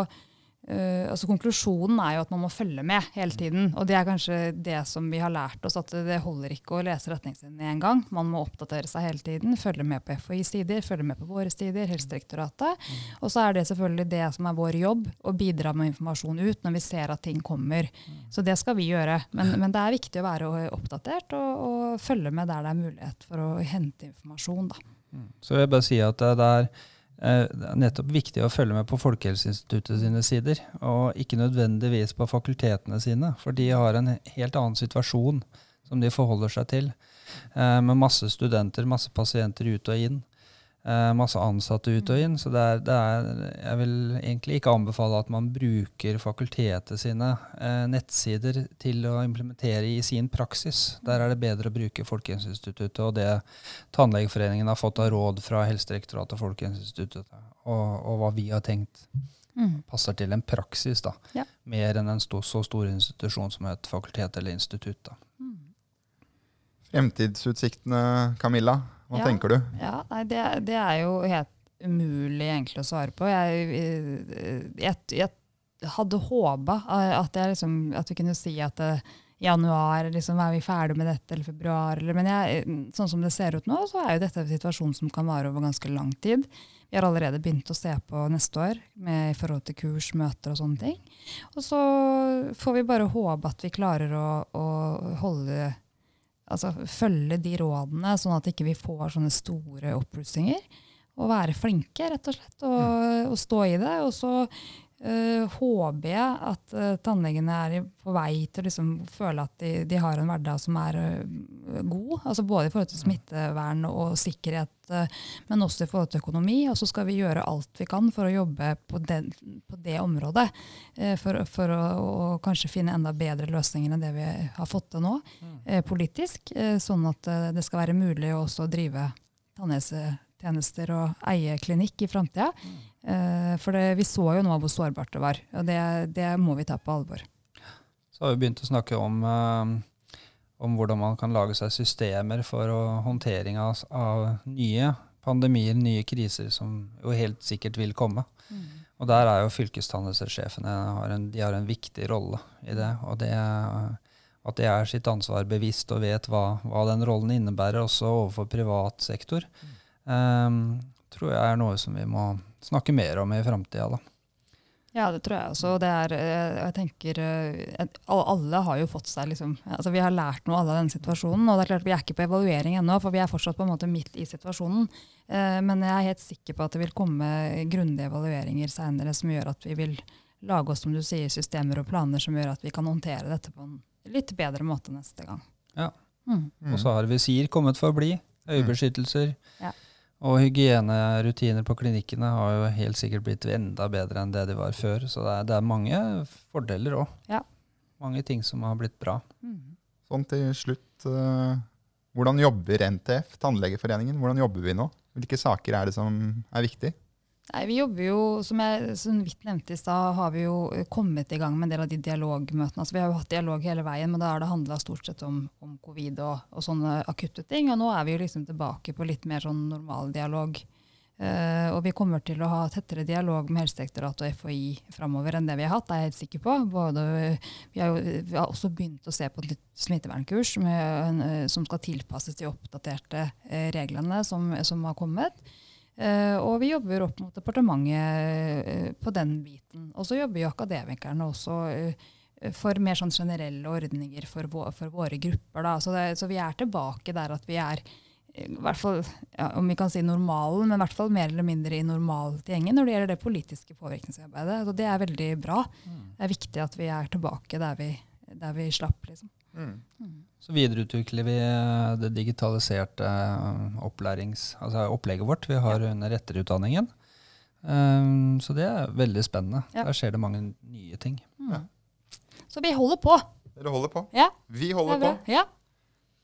eh, 0.67 1.07
altså 1.09 1.27
Konklusjonen 1.29 1.99
er 2.03 2.17
jo 2.17 2.23
at 2.25 2.31
man 2.33 2.41
må 2.43 2.49
følge 2.51 2.83
med 2.85 3.05
hele 3.15 3.35
tiden. 3.37 3.69
Og 3.77 3.87
det 3.89 3.97
er 3.97 4.07
kanskje 4.07 4.39
det 4.53 4.79
som 4.89 5.07
vi 5.11 5.21
har 5.21 5.33
lært 5.33 5.63
oss, 5.67 5.77
at 5.79 5.93
det 6.07 6.19
holder 6.23 6.53
ikke 6.55 6.77
å 6.77 6.83
lese 6.85 7.11
retningslinjene 7.13 7.71
én 7.73 7.81
gang. 7.83 8.03
Man 8.15 8.29
må 8.31 8.43
oppdatere 8.45 8.89
seg 8.89 9.07
hele 9.07 9.23
tiden. 9.23 9.55
Følge 9.59 9.85
med 9.87 10.05
på 10.05 10.17
FHI-sider, 10.25 10.83
følge 10.85 11.07
med 11.07 11.19
på 11.19 11.29
våre 11.29 11.53
sider, 11.53 11.87
Helsedirektoratet. 11.89 12.89
Og 13.21 13.33
så 13.33 13.45
er 13.45 13.57
det 13.57 13.67
selvfølgelig 13.71 14.07
det 14.11 14.25
som 14.37 14.49
er 14.49 14.57
vår 14.57 14.79
jobb, 14.81 15.07
å 15.23 15.35
bidra 15.37 15.73
med 15.77 15.93
informasjon 15.93 16.43
ut 16.43 16.67
når 16.67 16.77
vi 16.77 16.83
ser 16.83 17.13
at 17.13 17.23
ting 17.25 17.39
kommer. 17.45 17.89
Så 18.33 18.43
det 18.45 18.57
skal 18.59 18.77
vi 18.79 18.89
gjøre. 18.91 19.21
Men, 19.37 19.55
men 19.61 19.73
det 19.73 19.81
er 19.81 19.97
viktig 19.97 20.21
å 20.21 20.27
være 20.27 20.67
oppdatert 20.75 21.35
og, 21.37 21.63
og 21.67 22.03
følge 22.03 22.33
med 22.33 22.49
der 22.51 22.63
det 22.65 22.73
er 22.73 22.83
mulighet 22.83 23.27
for 23.27 23.43
å 23.43 23.49
hente 23.63 24.09
informasjon. 24.11 24.69
Da. 24.71 24.85
Så 25.41 25.55
vil 25.55 25.65
jeg 25.65 25.73
bare 25.73 25.85
si 25.85 25.99
at 26.03 26.21
det 26.21 26.51
er 26.59 26.69
det 27.17 27.69
er 27.71 27.79
nettopp 27.81 28.11
viktig 28.13 28.43
å 28.45 28.51
følge 28.53 28.75
med 28.77 28.85
på 28.89 28.99
Folkehelseinstituttet 29.01 30.03
sine 30.03 30.21
sider, 30.25 30.59
og 30.85 31.17
ikke 31.17 31.39
nødvendigvis 31.39 32.13
på 32.17 32.27
fakultetene 32.29 32.99
sine, 33.01 33.31
for 33.41 33.57
de 33.57 33.71
har 33.71 33.97
en 33.97 34.11
helt 34.35 34.59
annen 34.59 34.77
situasjon 34.77 35.41
som 35.87 36.03
de 36.03 36.11
forholder 36.13 36.51
seg 36.53 36.67
til, 36.69 36.91
eh, 37.55 37.79
med 37.81 37.97
masse 37.97 38.29
studenter, 38.29 38.85
masse 38.85 39.09
pasienter 39.09 39.65
ut 39.65 39.89
og 39.89 39.97
inn, 39.97 40.21
eh, 40.21 40.36
masse 41.17 41.39
ansatte 41.41 41.91
ut 41.91 42.09
og 42.13 42.21
inn. 42.21 42.37
Så 42.39 42.51
det 42.53 42.61
er, 42.63 42.81
det 42.85 42.95
er, 42.95 43.29
jeg 43.59 43.79
vil 43.81 43.95
egentlig 44.21 44.59
ikke 44.59 44.73
anbefale 44.77 45.19
at 45.19 45.31
man 45.33 45.49
bruker 45.53 46.19
fakultetet 46.23 47.01
sine 47.01 47.33
eh, 47.59 47.83
nettsider 47.91 48.63
til 48.79 49.03
å 49.09 49.17
implementere 49.25 49.89
i 49.89 50.01
sin 50.05 50.29
praksis. 50.31 50.97
Der 51.05 51.23
er 51.23 51.33
det 51.33 51.41
bedre 51.43 51.71
å 51.71 51.75
bruke 51.75 52.07
Folkehelseinstituttet 52.07 53.03
og 53.03 53.15
det 53.19 53.29
Tannlegeforeningen 53.95 54.71
har 54.71 54.79
fått 54.79 55.01
av 55.03 55.11
råd 55.11 55.43
fra 55.43 55.65
Helsedirektoratet 55.67 56.37
og 56.37 56.45
Folkehelseinstituttet, 56.45 57.35
og, 57.67 57.85
og 58.07 58.21
hva 58.23 58.31
vi 58.35 58.49
har 58.53 58.63
tenkt 58.65 59.07
passer 59.89 60.13
til 60.17 60.33
en 60.35 60.43
praksis, 60.45 61.01
da. 61.01 61.15
Ja. 61.33 61.43
Mer 61.65 61.97
enn 61.97 62.11
en 62.11 62.21
stor, 62.21 62.43
så 62.45 62.61
stor 62.65 62.85
institusjon 62.89 63.49
som 63.53 63.65
et 63.71 63.89
fakultet 63.89 64.37
eller 64.37 64.53
institutt. 64.53 64.99
da. 65.09 65.17
Fremtidsutsiktene, 66.91 68.35
Camilla. 68.39 68.77
Hva 69.07 69.19
Ja. 69.21 69.25
tenker 69.29 69.49
du? 69.53 69.57
Ja, 69.81 70.03
nei, 70.09 70.23
det, 70.27 70.41
det 70.67 70.75
er 70.75 71.01
jo 71.03 71.21
helt 71.23 71.53
umulig 71.83 72.47
egentlig 72.49 72.81
å 72.81 72.87
svare 72.87 73.11
på. 73.13 73.27
Jeg, 73.29 74.73
jeg, 74.81 74.95
jeg 75.13 75.29
hadde 75.93 76.17
håpa 76.27 76.79
at, 77.21 77.37
liksom, 77.53 77.77
at 77.95 78.09
vi 78.09 78.15
kunne 78.17 78.33
si 78.35 78.55
at 78.65 78.79
eh, 78.81 79.01
i 79.37 79.45
januar 79.45 80.07
liksom, 80.09 80.39
er 80.41 80.55
vi 80.55 80.61
ferdig 80.65 80.95
med 80.97 81.05
dette, 81.11 81.35
eller 81.35 81.45
februar. 81.45 81.99
Eller, 82.01 82.15
men 82.17 82.25
jeg, 82.25 82.63
sånn 82.97 83.11
som 83.11 83.21
det 83.21 83.29
ser 83.35 83.53
ut 83.59 83.67
nå, 83.69 83.83
så 83.85 84.01
er 84.01 84.15
jo 84.15 84.23
dette 84.25 84.41
en 84.41 84.49
situasjon 84.49 84.95
som 84.97 85.11
kan 85.13 85.27
vare 85.29 85.51
over 85.51 85.61
ganske 85.67 85.91
lang 85.93 86.09
tid. 86.25 86.47
Vi 86.89 86.97
har 86.97 87.05
allerede 87.05 87.37
begynt 87.43 87.69
å 87.69 87.75
se 87.77 87.91
på 88.09 88.23
neste 88.33 88.57
år 88.63 88.79
med, 88.95 89.35
i 89.35 89.37
forhold 89.37 89.61
til 89.67 89.75
kurs, 89.77 90.07
møter 90.17 90.55
og 90.55 90.57
sånne 90.57 90.79
ting. 90.81 90.97
Og 91.53 91.61
så 91.61 91.77
får 92.57 92.77
vi 92.79 92.83
bare 92.89 93.09
håpe 93.13 93.51
at 93.51 93.61
vi 93.67 93.69
klarer 93.77 94.13
å, 94.17 94.27
å 94.57 94.65
holde 95.21 95.67
altså 96.47 96.73
følge 96.87 97.39
de 97.43 97.55
rådene, 97.61 98.15
sånn 98.19 98.37
at 98.37 98.49
ikke 98.51 98.67
vi 98.69 98.75
får 98.77 99.17
sånne 99.17 99.31
store 99.33 99.95
oppblussinger. 99.97 100.83
Og 101.17 101.31
være 101.31 101.55
flinke, 101.57 102.11
rett 102.11 102.29
og 102.29 102.35
slett, 102.35 102.59
og, 102.67 103.31
og 103.31 103.39
stå 103.41 103.63
i 103.65 103.77
det. 103.81 103.95
Og 104.05 104.11
så 104.13 104.33
eh, 104.45 105.55
håper 105.57 106.11
jeg 106.11 106.51
at 106.51 106.75
eh, 106.77 106.99
tannlegene 107.01 107.61
er 107.65 107.87
på 107.87 108.13
vei 108.13 108.45
til 108.45 108.63
å 108.63 108.67
liksom 108.67 108.91
føle 109.09 109.47
at 109.47 109.55
de, 109.63 109.71
de 109.89 110.01
har 110.03 110.21
en 110.21 110.29
hverdag 110.29 110.61
som 110.61 110.77
er 110.83 110.99
eh, 111.01 111.23
god. 111.83 112.19
altså 112.23 112.43
Både 112.47 112.67
i 112.67 112.71
forhold 112.73 112.89
til 112.91 112.99
smittevern 113.01 113.85
og 113.89 114.15
sikkerhet, 114.19 114.71
eh, 114.89 115.07
men 115.47 115.61
også 115.65 115.83
i 115.83 115.89
forhold 115.91 116.09
til 116.13 116.21
økonomi. 116.23 116.57
Og 116.71 116.77
så 116.79 116.87
skal 116.89 117.05
vi 117.09 117.17
gjøre 117.19 117.43
alt 117.47 117.81
vi 117.81 117.85
kan 117.89 118.11
for 118.15 118.25
å 118.29 118.33
jobbe 118.33 118.71
på, 118.87 118.99
den, 119.03 119.29
på 119.67 119.79
det 119.83 119.99
området. 120.01 120.47
eh, 120.97 121.15
For, 121.19 121.43
for 121.45 121.73
å, 121.75 121.83
å 122.07 122.39
kanskje 122.43 122.71
finne 122.71 122.95
enda 122.97 123.13
bedre 123.13 123.49
løsninger 123.51 123.93
enn 123.93 124.03
det 124.03 124.13
vi 124.15 124.27
har 124.57 124.69
fått 124.69 124.91
til 124.95 125.03
nå 125.05 125.15
eh, 125.65 125.83
politisk. 125.85 126.53
Sånn 126.79 127.05
at 127.09 127.27
det 127.53 127.63
skal 127.65 127.83
være 127.85 127.97
mulig 127.97 128.33
å 128.35 128.43
også 128.45 128.67
drive 128.71 129.09
tannhelsetjenester 129.57 130.91
og 130.95 131.25
eie 131.29 131.57
klinikk 131.61 132.01
i 132.05 132.09
framtida. 132.11 132.51
Eh, 133.07 133.55
For 133.61 133.71
det, 133.75 133.95
vi 133.97 134.05
så 134.05 134.25
jo 134.37 134.43
nå 134.45 134.57
hvor 134.59 134.71
sårbart 134.71 135.13
det 135.13 135.21
var, 135.23 135.39
og 135.53 135.65
det, 135.67 135.79
det 136.15 136.33
må 136.41 136.55
vi 136.59 136.65
ta 136.67 136.77
på 136.77 136.91
alvor. 136.93 137.23
Så 138.11 138.25
har 138.25 138.33
vi 138.33 138.41
begynt 138.45 138.61
å 138.63 138.69
snakke 138.69 138.97
om, 138.97 139.21
om 140.57 140.77
hvordan 140.77 140.97
man 140.97 141.17
kan 141.19 141.33
lage 141.35 141.55
seg 141.57 141.73
systemer 141.73 142.41
for 142.45 142.71
håndtering 143.05 143.59
av, 143.61 143.83
av 143.93 144.23
nye 144.49 144.93
pandemier, 145.25 145.75
nye 145.77 146.05
kriser, 146.07 146.49
som 146.49 146.87
jo 147.03 147.13
helt 147.13 147.43
sikkert 147.43 147.77
vil 147.77 147.93
komme. 147.97 148.23
Og 148.97 149.09
der 149.09 149.29
er 149.29 149.43
jo 149.43 149.53
fylkestannhelsesjefene 149.53 150.73
har 150.97 151.13
en, 151.13 151.29
de 151.33 151.41
har 151.43 151.53
en 151.53 151.67
viktig 151.67 152.07
rolle 152.09 152.39
i 152.65 152.73
det. 152.77 152.89
Og 153.05 153.19
det, 153.21 153.31
at 154.47 154.57
de 154.57 154.65
er 154.65 154.89
sitt 154.89 155.07
ansvar 155.11 155.45
bevisst 155.49 155.91
og 155.93 156.01
vet 156.01 156.29
hva, 156.31 156.45
hva 156.65 156.85
den 156.89 157.05
rollen 157.05 157.35
innebærer, 157.35 157.83
også 157.83 158.09
overfor 158.09 158.49
privat 158.49 159.05
sektor, 159.05 159.45
eh, 160.09 160.61
tror 161.13 161.33
jeg 161.33 161.43
er 161.43 161.59
noe 161.61 161.77
som 161.81 161.97
vi 161.97 162.07
må 162.09 162.31
snakke 162.63 162.95
mer 162.95 163.21
om 163.21 163.35
i 163.37 163.43
framtida. 163.45 163.99
Ja, 164.97 165.11
det 165.13 165.19
tror 165.25 165.35
jeg 165.37 165.53
også. 165.53 165.71
Det 165.83 165.89
er, 165.93 166.13
eh, 166.17 166.55
jeg 166.63 166.73
tenker, 166.73 167.19
eh, 167.21 167.87
alle- 168.09 168.61
har 168.65 168.77
jo 168.81 168.87
fått 168.89 169.05
seg 169.11 169.27
liksom, 169.29 169.51
altså 169.67 169.91
Vi 169.93 169.99
har 170.01 170.09
lært 170.11 170.47
noe 170.47 170.57
alle 170.57 170.73
av 170.73 170.79
denne 170.81 170.89
situasjonen. 170.95 171.47
og 171.49 171.59
det 171.59 171.65
er 171.67 171.71
klart 171.75 171.83
Vi 171.85 171.91
er 171.93 172.01
ikke 172.01 172.15
på 172.17 172.25
evaluering 172.25 172.77
ennå, 172.79 172.99
for 173.01 173.11
vi 173.13 173.19
er 173.19 173.27
fortsatt 173.29 173.55
på 173.59 173.61
en 173.67 173.69
måte 173.69 173.87
midt 173.89 174.15
i 174.17 174.25
situasjonen. 174.25 174.87
Eh, 175.29 175.61
Men 175.61 175.81
jeg 175.81 175.89
er 175.91 176.07
helt 176.07 176.23
sikker 176.23 176.53
på 176.55 176.65
at 176.65 176.71
det 176.71 176.81
vil 176.81 176.95
komme 176.97 177.69
grundige 177.69 178.09
evalueringer 178.09 178.67
senere 178.73 179.13
som 179.13 179.29
gjør 179.29 179.47
at 179.53 179.63
vi 179.63 179.75
vil 179.75 179.97
lage 180.43 180.69
oss 180.69 180.81
som 180.81 180.93
du 180.93 180.99
sier, 181.01 181.27
systemer 181.29 181.77
og 181.79 181.87
planer 181.87 182.19
som 182.19 182.33
gjør 182.33 182.51
at 182.53 182.61
vi 182.63 182.69
kan 182.71 182.85
håndtere 182.85 183.27
dette 183.29 183.51
på 183.51 183.61
en 183.63 183.81
litt 184.11 184.35
bedre 184.35 184.63
måte 184.65 184.89
neste 184.91 185.25
gang. 185.25 185.41
Ja. 185.75 185.91
Mm. 186.27 186.51
Og 186.73 186.79
så 186.79 186.93
har 186.93 187.03
visir 187.05 187.47
kommet 187.49 187.77
for 187.77 187.91
å 187.91 187.95
bli. 187.95 188.19
Øyebeskyttelser. 188.47 189.35
Ja. 189.61 189.71
Og 190.25 190.39
hygienerutiner 190.41 191.65
på 191.65 191.75
klinikkene 191.77 192.29
har 192.33 192.53
jo 192.55 192.69
helt 192.73 192.97
sikkert 192.97 193.25
blitt 193.27 193.45
enda 193.53 193.85
bedre 193.91 194.23
enn 194.23 194.33
det 194.33 194.47
de 194.49 194.55
var 194.57 194.73
før. 194.73 195.05
Så 195.05 195.21
det 195.25 195.33
er, 195.33 195.47
det 195.49 195.57
er 195.57 195.67
mange 195.73 195.99
fordeler 196.53 196.97
òg. 197.03 197.11
Ja. 197.29 197.43
Mange 198.01 198.23
ting 198.25 198.41
som 198.45 198.65
har 198.65 198.77
blitt 198.79 198.97
bra. 199.01 199.19
Mm. 199.45 199.75
Sånn 200.09 200.25
til 200.29 200.47
slutt, 200.57 201.05
eh, 201.09 201.59
hvordan 202.17 202.41
jobber 202.41 202.85
NTF, 202.95 203.37
Tannlegeforeningen? 203.41 204.17
Hvordan 204.21 204.41
jobber 204.41 204.65
vi 204.65 204.77
nå? 204.77 204.87
Hvilke 205.17 205.37
saker 205.37 205.77
er 205.77 205.89
det 205.89 205.97
som 205.97 206.17
er 206.49 206.65
viktig? 206.65 206.93
Nei, 207.53 207.63
vi 207.69 207.77
jobber 207.77 208.03
jo, 208.03 208.21
Som 208.43 208.59
jeg 208.59 208.95
som 208.99 209.19
vidt 209.23 209.45
nevnte 209.47 209.75
i 209.75 209.79
stad, 209.79 210.15
har 210.17 210.31
vi 210.35 210.43
jo 210.43 210.67
eh, 210.75 210.87
kommet 210.91 211.31
i 211.31 211.39
gang 211.39 211.55
med 211.55 211.67
en 211.67 211.75
del 211.75 211.83
av 211.85 211.91
de 211.91 211.99
dialogmøtene. 212.09 212.81
Altså, 212.83 212.95
vi 212.95 213.01
har 213.01 213.11
jo 213.11 213.19
hatt 213.19 213.31
dialog 213.31 213.63
hele 213.63 213.85
veien, 213.87 214.11
men 214.11 214.23
da 214.23 214.33
har 214.33 214.43
det 214.43 214.49
handla 214.51 214.79
stort 214.81 215.07
sett 215.07 215.23
om, 215.23 215.45
om 215.63 215.77
covid 215.83 216.19
og, 216.25 216.41
og 216.51 216.65
sånne 216.65 216.99
akutte 217.07 217.45
ting. 217.47 217.71
Og 217.71 217.79
nå 217.79 217.91
er 217.93 218.07
vi 218.07 218.17
jo 218.17 218.23
liksom 218.25 218.43
tilbake 218.47 218.95
på 218.97 219.07
litt 219.07 219.23
mer 219.29 219.47
sånn 219.47 219.69
normal 219.71 220.11
dialog. 220.15 220.59
Eh, 221.17 221.69
og 221.71 221.79
vi 221.85 221.93
kommer 221.97 222.21
til 222.21 222.43
å 222.45 222.49
ha 222.51 222.57
tettere 222.69 223.07
dialog 223.07 223.47
med 223.49 223.63
Helsedirektoratet 223.63 224.27
og 224.27 224.41
FHI 224.43 224.91
framover 224.93 225.39
enn 225.39 225.47
det 225.47 225.55
vi 225.57 225.65
har 225.65 225.73
hatt, 225.73 225.89
er 225.89 226.03
jeg 226.03 226.11
helt 226.11 226.19
sikker 226.19 226.43
på. 226.43 226.57
Både, 226.73 227.05
vi, 227.71 227.79
har 227.79 227.95
jo, 227.95 228.03
vi 228.27 228.35
har 228.35 228.51
også 228.51 228.69
begynt 228.75 229.07
å 229.07 229.15
se 229.15 229.31
på 229.31 229.45
et 229.45 229.55
nytt 229.55 229.63
smittevernkurs 229.87 230.57
med, 230.61 231.23
eh, 231.23 231.47
som 231.53 231.63
skal 231.65 231.81
tilpasses 231.87 232.35
de 232.37 232.51
oppdaterte 232.51 233.29
reglene 233.73 234.19
som, 234.27 234.51
som 234.67 234.83
har 234.83 234.99
kommet. 234.99 235.47
Eh, 235.97 236.37
og 236.37 236.59
vi 236.61 236.69
jobber 236.69 237.07
opp 237.07 237.21
mot 237.23 237.33
departementet 237.33 238.67
eh, 238.69 238.89
på 239.01 239.13
den 239.13 239.39
biten. 239.45 239.89
Og 239.97 240.05
så 240.05 240.19
jobber 240.19 240.43
jo 240.43 240.51
akademikerne 240.51 241.25
også 241.25 241.55
eh, 241.73 242.09
for 242.53 242.77
mer 242.83 242.99
sånn 242.99 243.13
generelle 243.13 243.65
ordninger 243.65 244.27
for, 244.29 244.45
vå 244.51 244.67
for 244.77 244.93
våre 244.93 245.17
grupper. 245.17 245.65
Da. 245.65 245.77
Så, 245.81 245.95
det, 245.95 246.11
så 246.21 246.29
vi 246.29 246.37
er 246.41 246.53
tilbake 246.59 247.15
der 247.17 247.33
at 247.33 247.49
vi 247.49 247.57
er 247.61 247.81
i 248.37 248.45
hvert 248.61 248.77
fall, 248.77 248.99
ja, 249.33 249.47
om 249.57 249.65
vi 249.65 249.73
kan 249.79 249.89
si 249.89 250.03
normalen, 250.05 250.67
men 250.67 250.77
i 250.77 250.83
hvert 250.83 250.93
fall 250.93 251.09
mer 251.09 251.31
eller 251.31 251.45
mindre 251.47 251.79
i 251.79 251.85
normalgjengen 251.85 252.77
når 252.77 252.85
det 252.85 252.93
gjelder 252.93 253.09
det 253.09 253.23
politiske 253.23 253.73
påvirkningsarbeidet. 253.73 254.59
Og 254.69 254.77
det 254.77 254.85
er 254.85 255.01
veldig 255.01 255.29
bra. 255.41 255.63
Det 255.81 256.27
er 256.27 256.33
viktig 256.35 256.61
at 256.61 256.77
vi 256.77 256.91
er 256.93 257.09
tilbake 257.09 257.57
der 257.57 257.79
vi, 257.79 257.89
der 258.37 258.53
vi 258.53 258.69
slapp. 258.77 259.09
Liksom. 259.09 259.31
Så 260.43 260.53
videreutvikler 260.55 261.25
vi 261.27 261.35
eh, 261.41 261.95
det 262.01 262.13
digitaliserte 262.15 263.07
eh, 263.07 263.79
opplærings, 263.83 264.51
altså 264.63 264.85
opplegget 264.93 265.27
vårt 265.27 265.47
vi 265.49 265.57
har 265.61 265.83
under 265.89 266.13
etterutdanningen. 266.17 266.89
Um, 267.67 268.37
så 268.39 268.53
det 268.55 268.67
er 268.67 268.91
veldig 268.95 269.23
spennende. 269.25 269.63
Ja. 269.73 269.83
Der 269.87 269.95
skjer 269.97 270.13
det 270.13 270.21
mange 270.21 270.43
nye 270.61 270.99
ting. 271.01 271.17
Så 272.47 272.61
vi 272.63 272.71
holder 272.71 272.99
på. 273.01 273.17
Dere 273.57 273.73
holder 273.73 273.91
på. 273.91 274.05
Ja, 274.15 274.29
Vi 274.47 274.69
er 274.69 274.77
holder 274.77 275.01
på. 275.01 275.13
Ja. 275.31 275.43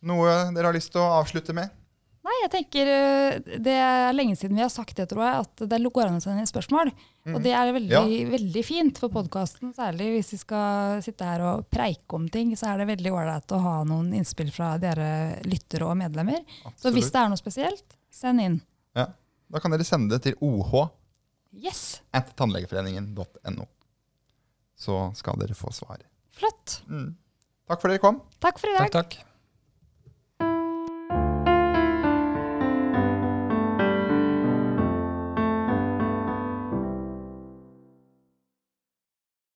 Noe 0.06 0.30
dere 0.54 0.69
har 0.69 0.76
lyst 0.76 0.93
til 0.93 1.02
å 1.02 1.10
avslutte 1.17 1.56
med? 1.58 1.74
Nei, 2.23 2.33
jeg 2.45 2.51
tenker 2.53 2.88
øh, 2.88 3.57
Det 3.65 3.73
er 3.75 4.13
lenge 4.15 4.38
siden 4.39 4.55
vi 4.55 4.63
har 4.63 4.71
sagt 4.71 4.95
det, 4.95 5.09
tror 5.12 5.25
jeg, 5.25 5.41
at 5.43 5.63
det 5.73 5.79
går 5.83 6.07
an 6.07 6.21
å 6.21 6.23
sende 6.23 6.43
inn 6.43 6.47
spørsmål. 6.47 6.91
Og 7.33 7.39
det 7.43 7.51
er 7.55 7.71
veldig, 7.75 7.91
Ja. 7.91 8.03
veldig 8.31 8.63
fint 8.63 8.99
for 8.99 9.12
podkasten, 9.12 9.73
særlig 9.75 10.07
hvis 10.13 10.31
vi 10.36 10.39
skal 10.39 11.01
sitte 11.03 11.27
her 11.27 11.43
og 11.49 11.65
preike 11.71 12.15
om 12.15 12.29
ting. 12.31 12.53
Så 12.59 12.69
er 12.71 12.79
det 12.79 12.88
veldig 12.93 13.12
ålreit 13.12 13.51
å 13.55 13.59
ha 13.63 13.75
noen 13.88 14.13
innspill 14.15 14.51
fra 14.55 14.77
dere 14.79 15.41
lyttere 15.47 15.88
og 15.88 15.99
medlemmer. 15.99 16.45
Så 16.79 16.93
hvis 16.95 17.12
det 17.12 17.19
er 17.25 17.33
noe 17.33 17.39
spesielt, 17.41 17.97
send 18.13 18.43
inn. 18.43 18.62
Ja. 18.95 19.09
Da 19.51 19.59
kan 19.59 19.75
dere 19.75 19.83
sende 19.88 20.15
det 20.15 20.23
til 20.29 20.39
oh 20.41 20.88
Yes! 21.53 22.01
at 22.13 22.31
tannlegeforeningen.no. 22.39 23.67
Så 24.79 25.12
skal 25.15 25.38
dere 25.38 25.53
få 25.53 25.71
svar. 25.75 25.99
Flott. 26.33 26.79
Mm. 26.89 27.12
Takk 27.69 27.83
for 27.83 27.91
dere 27.91 28.01
kom. 28.01 28.23
Takk 28.41 28.59
for 28.59 28.71
i 28.71 28.77
dag. 28.79 28.89
Takk, 28.91 29.12
takk. 29.13 29.33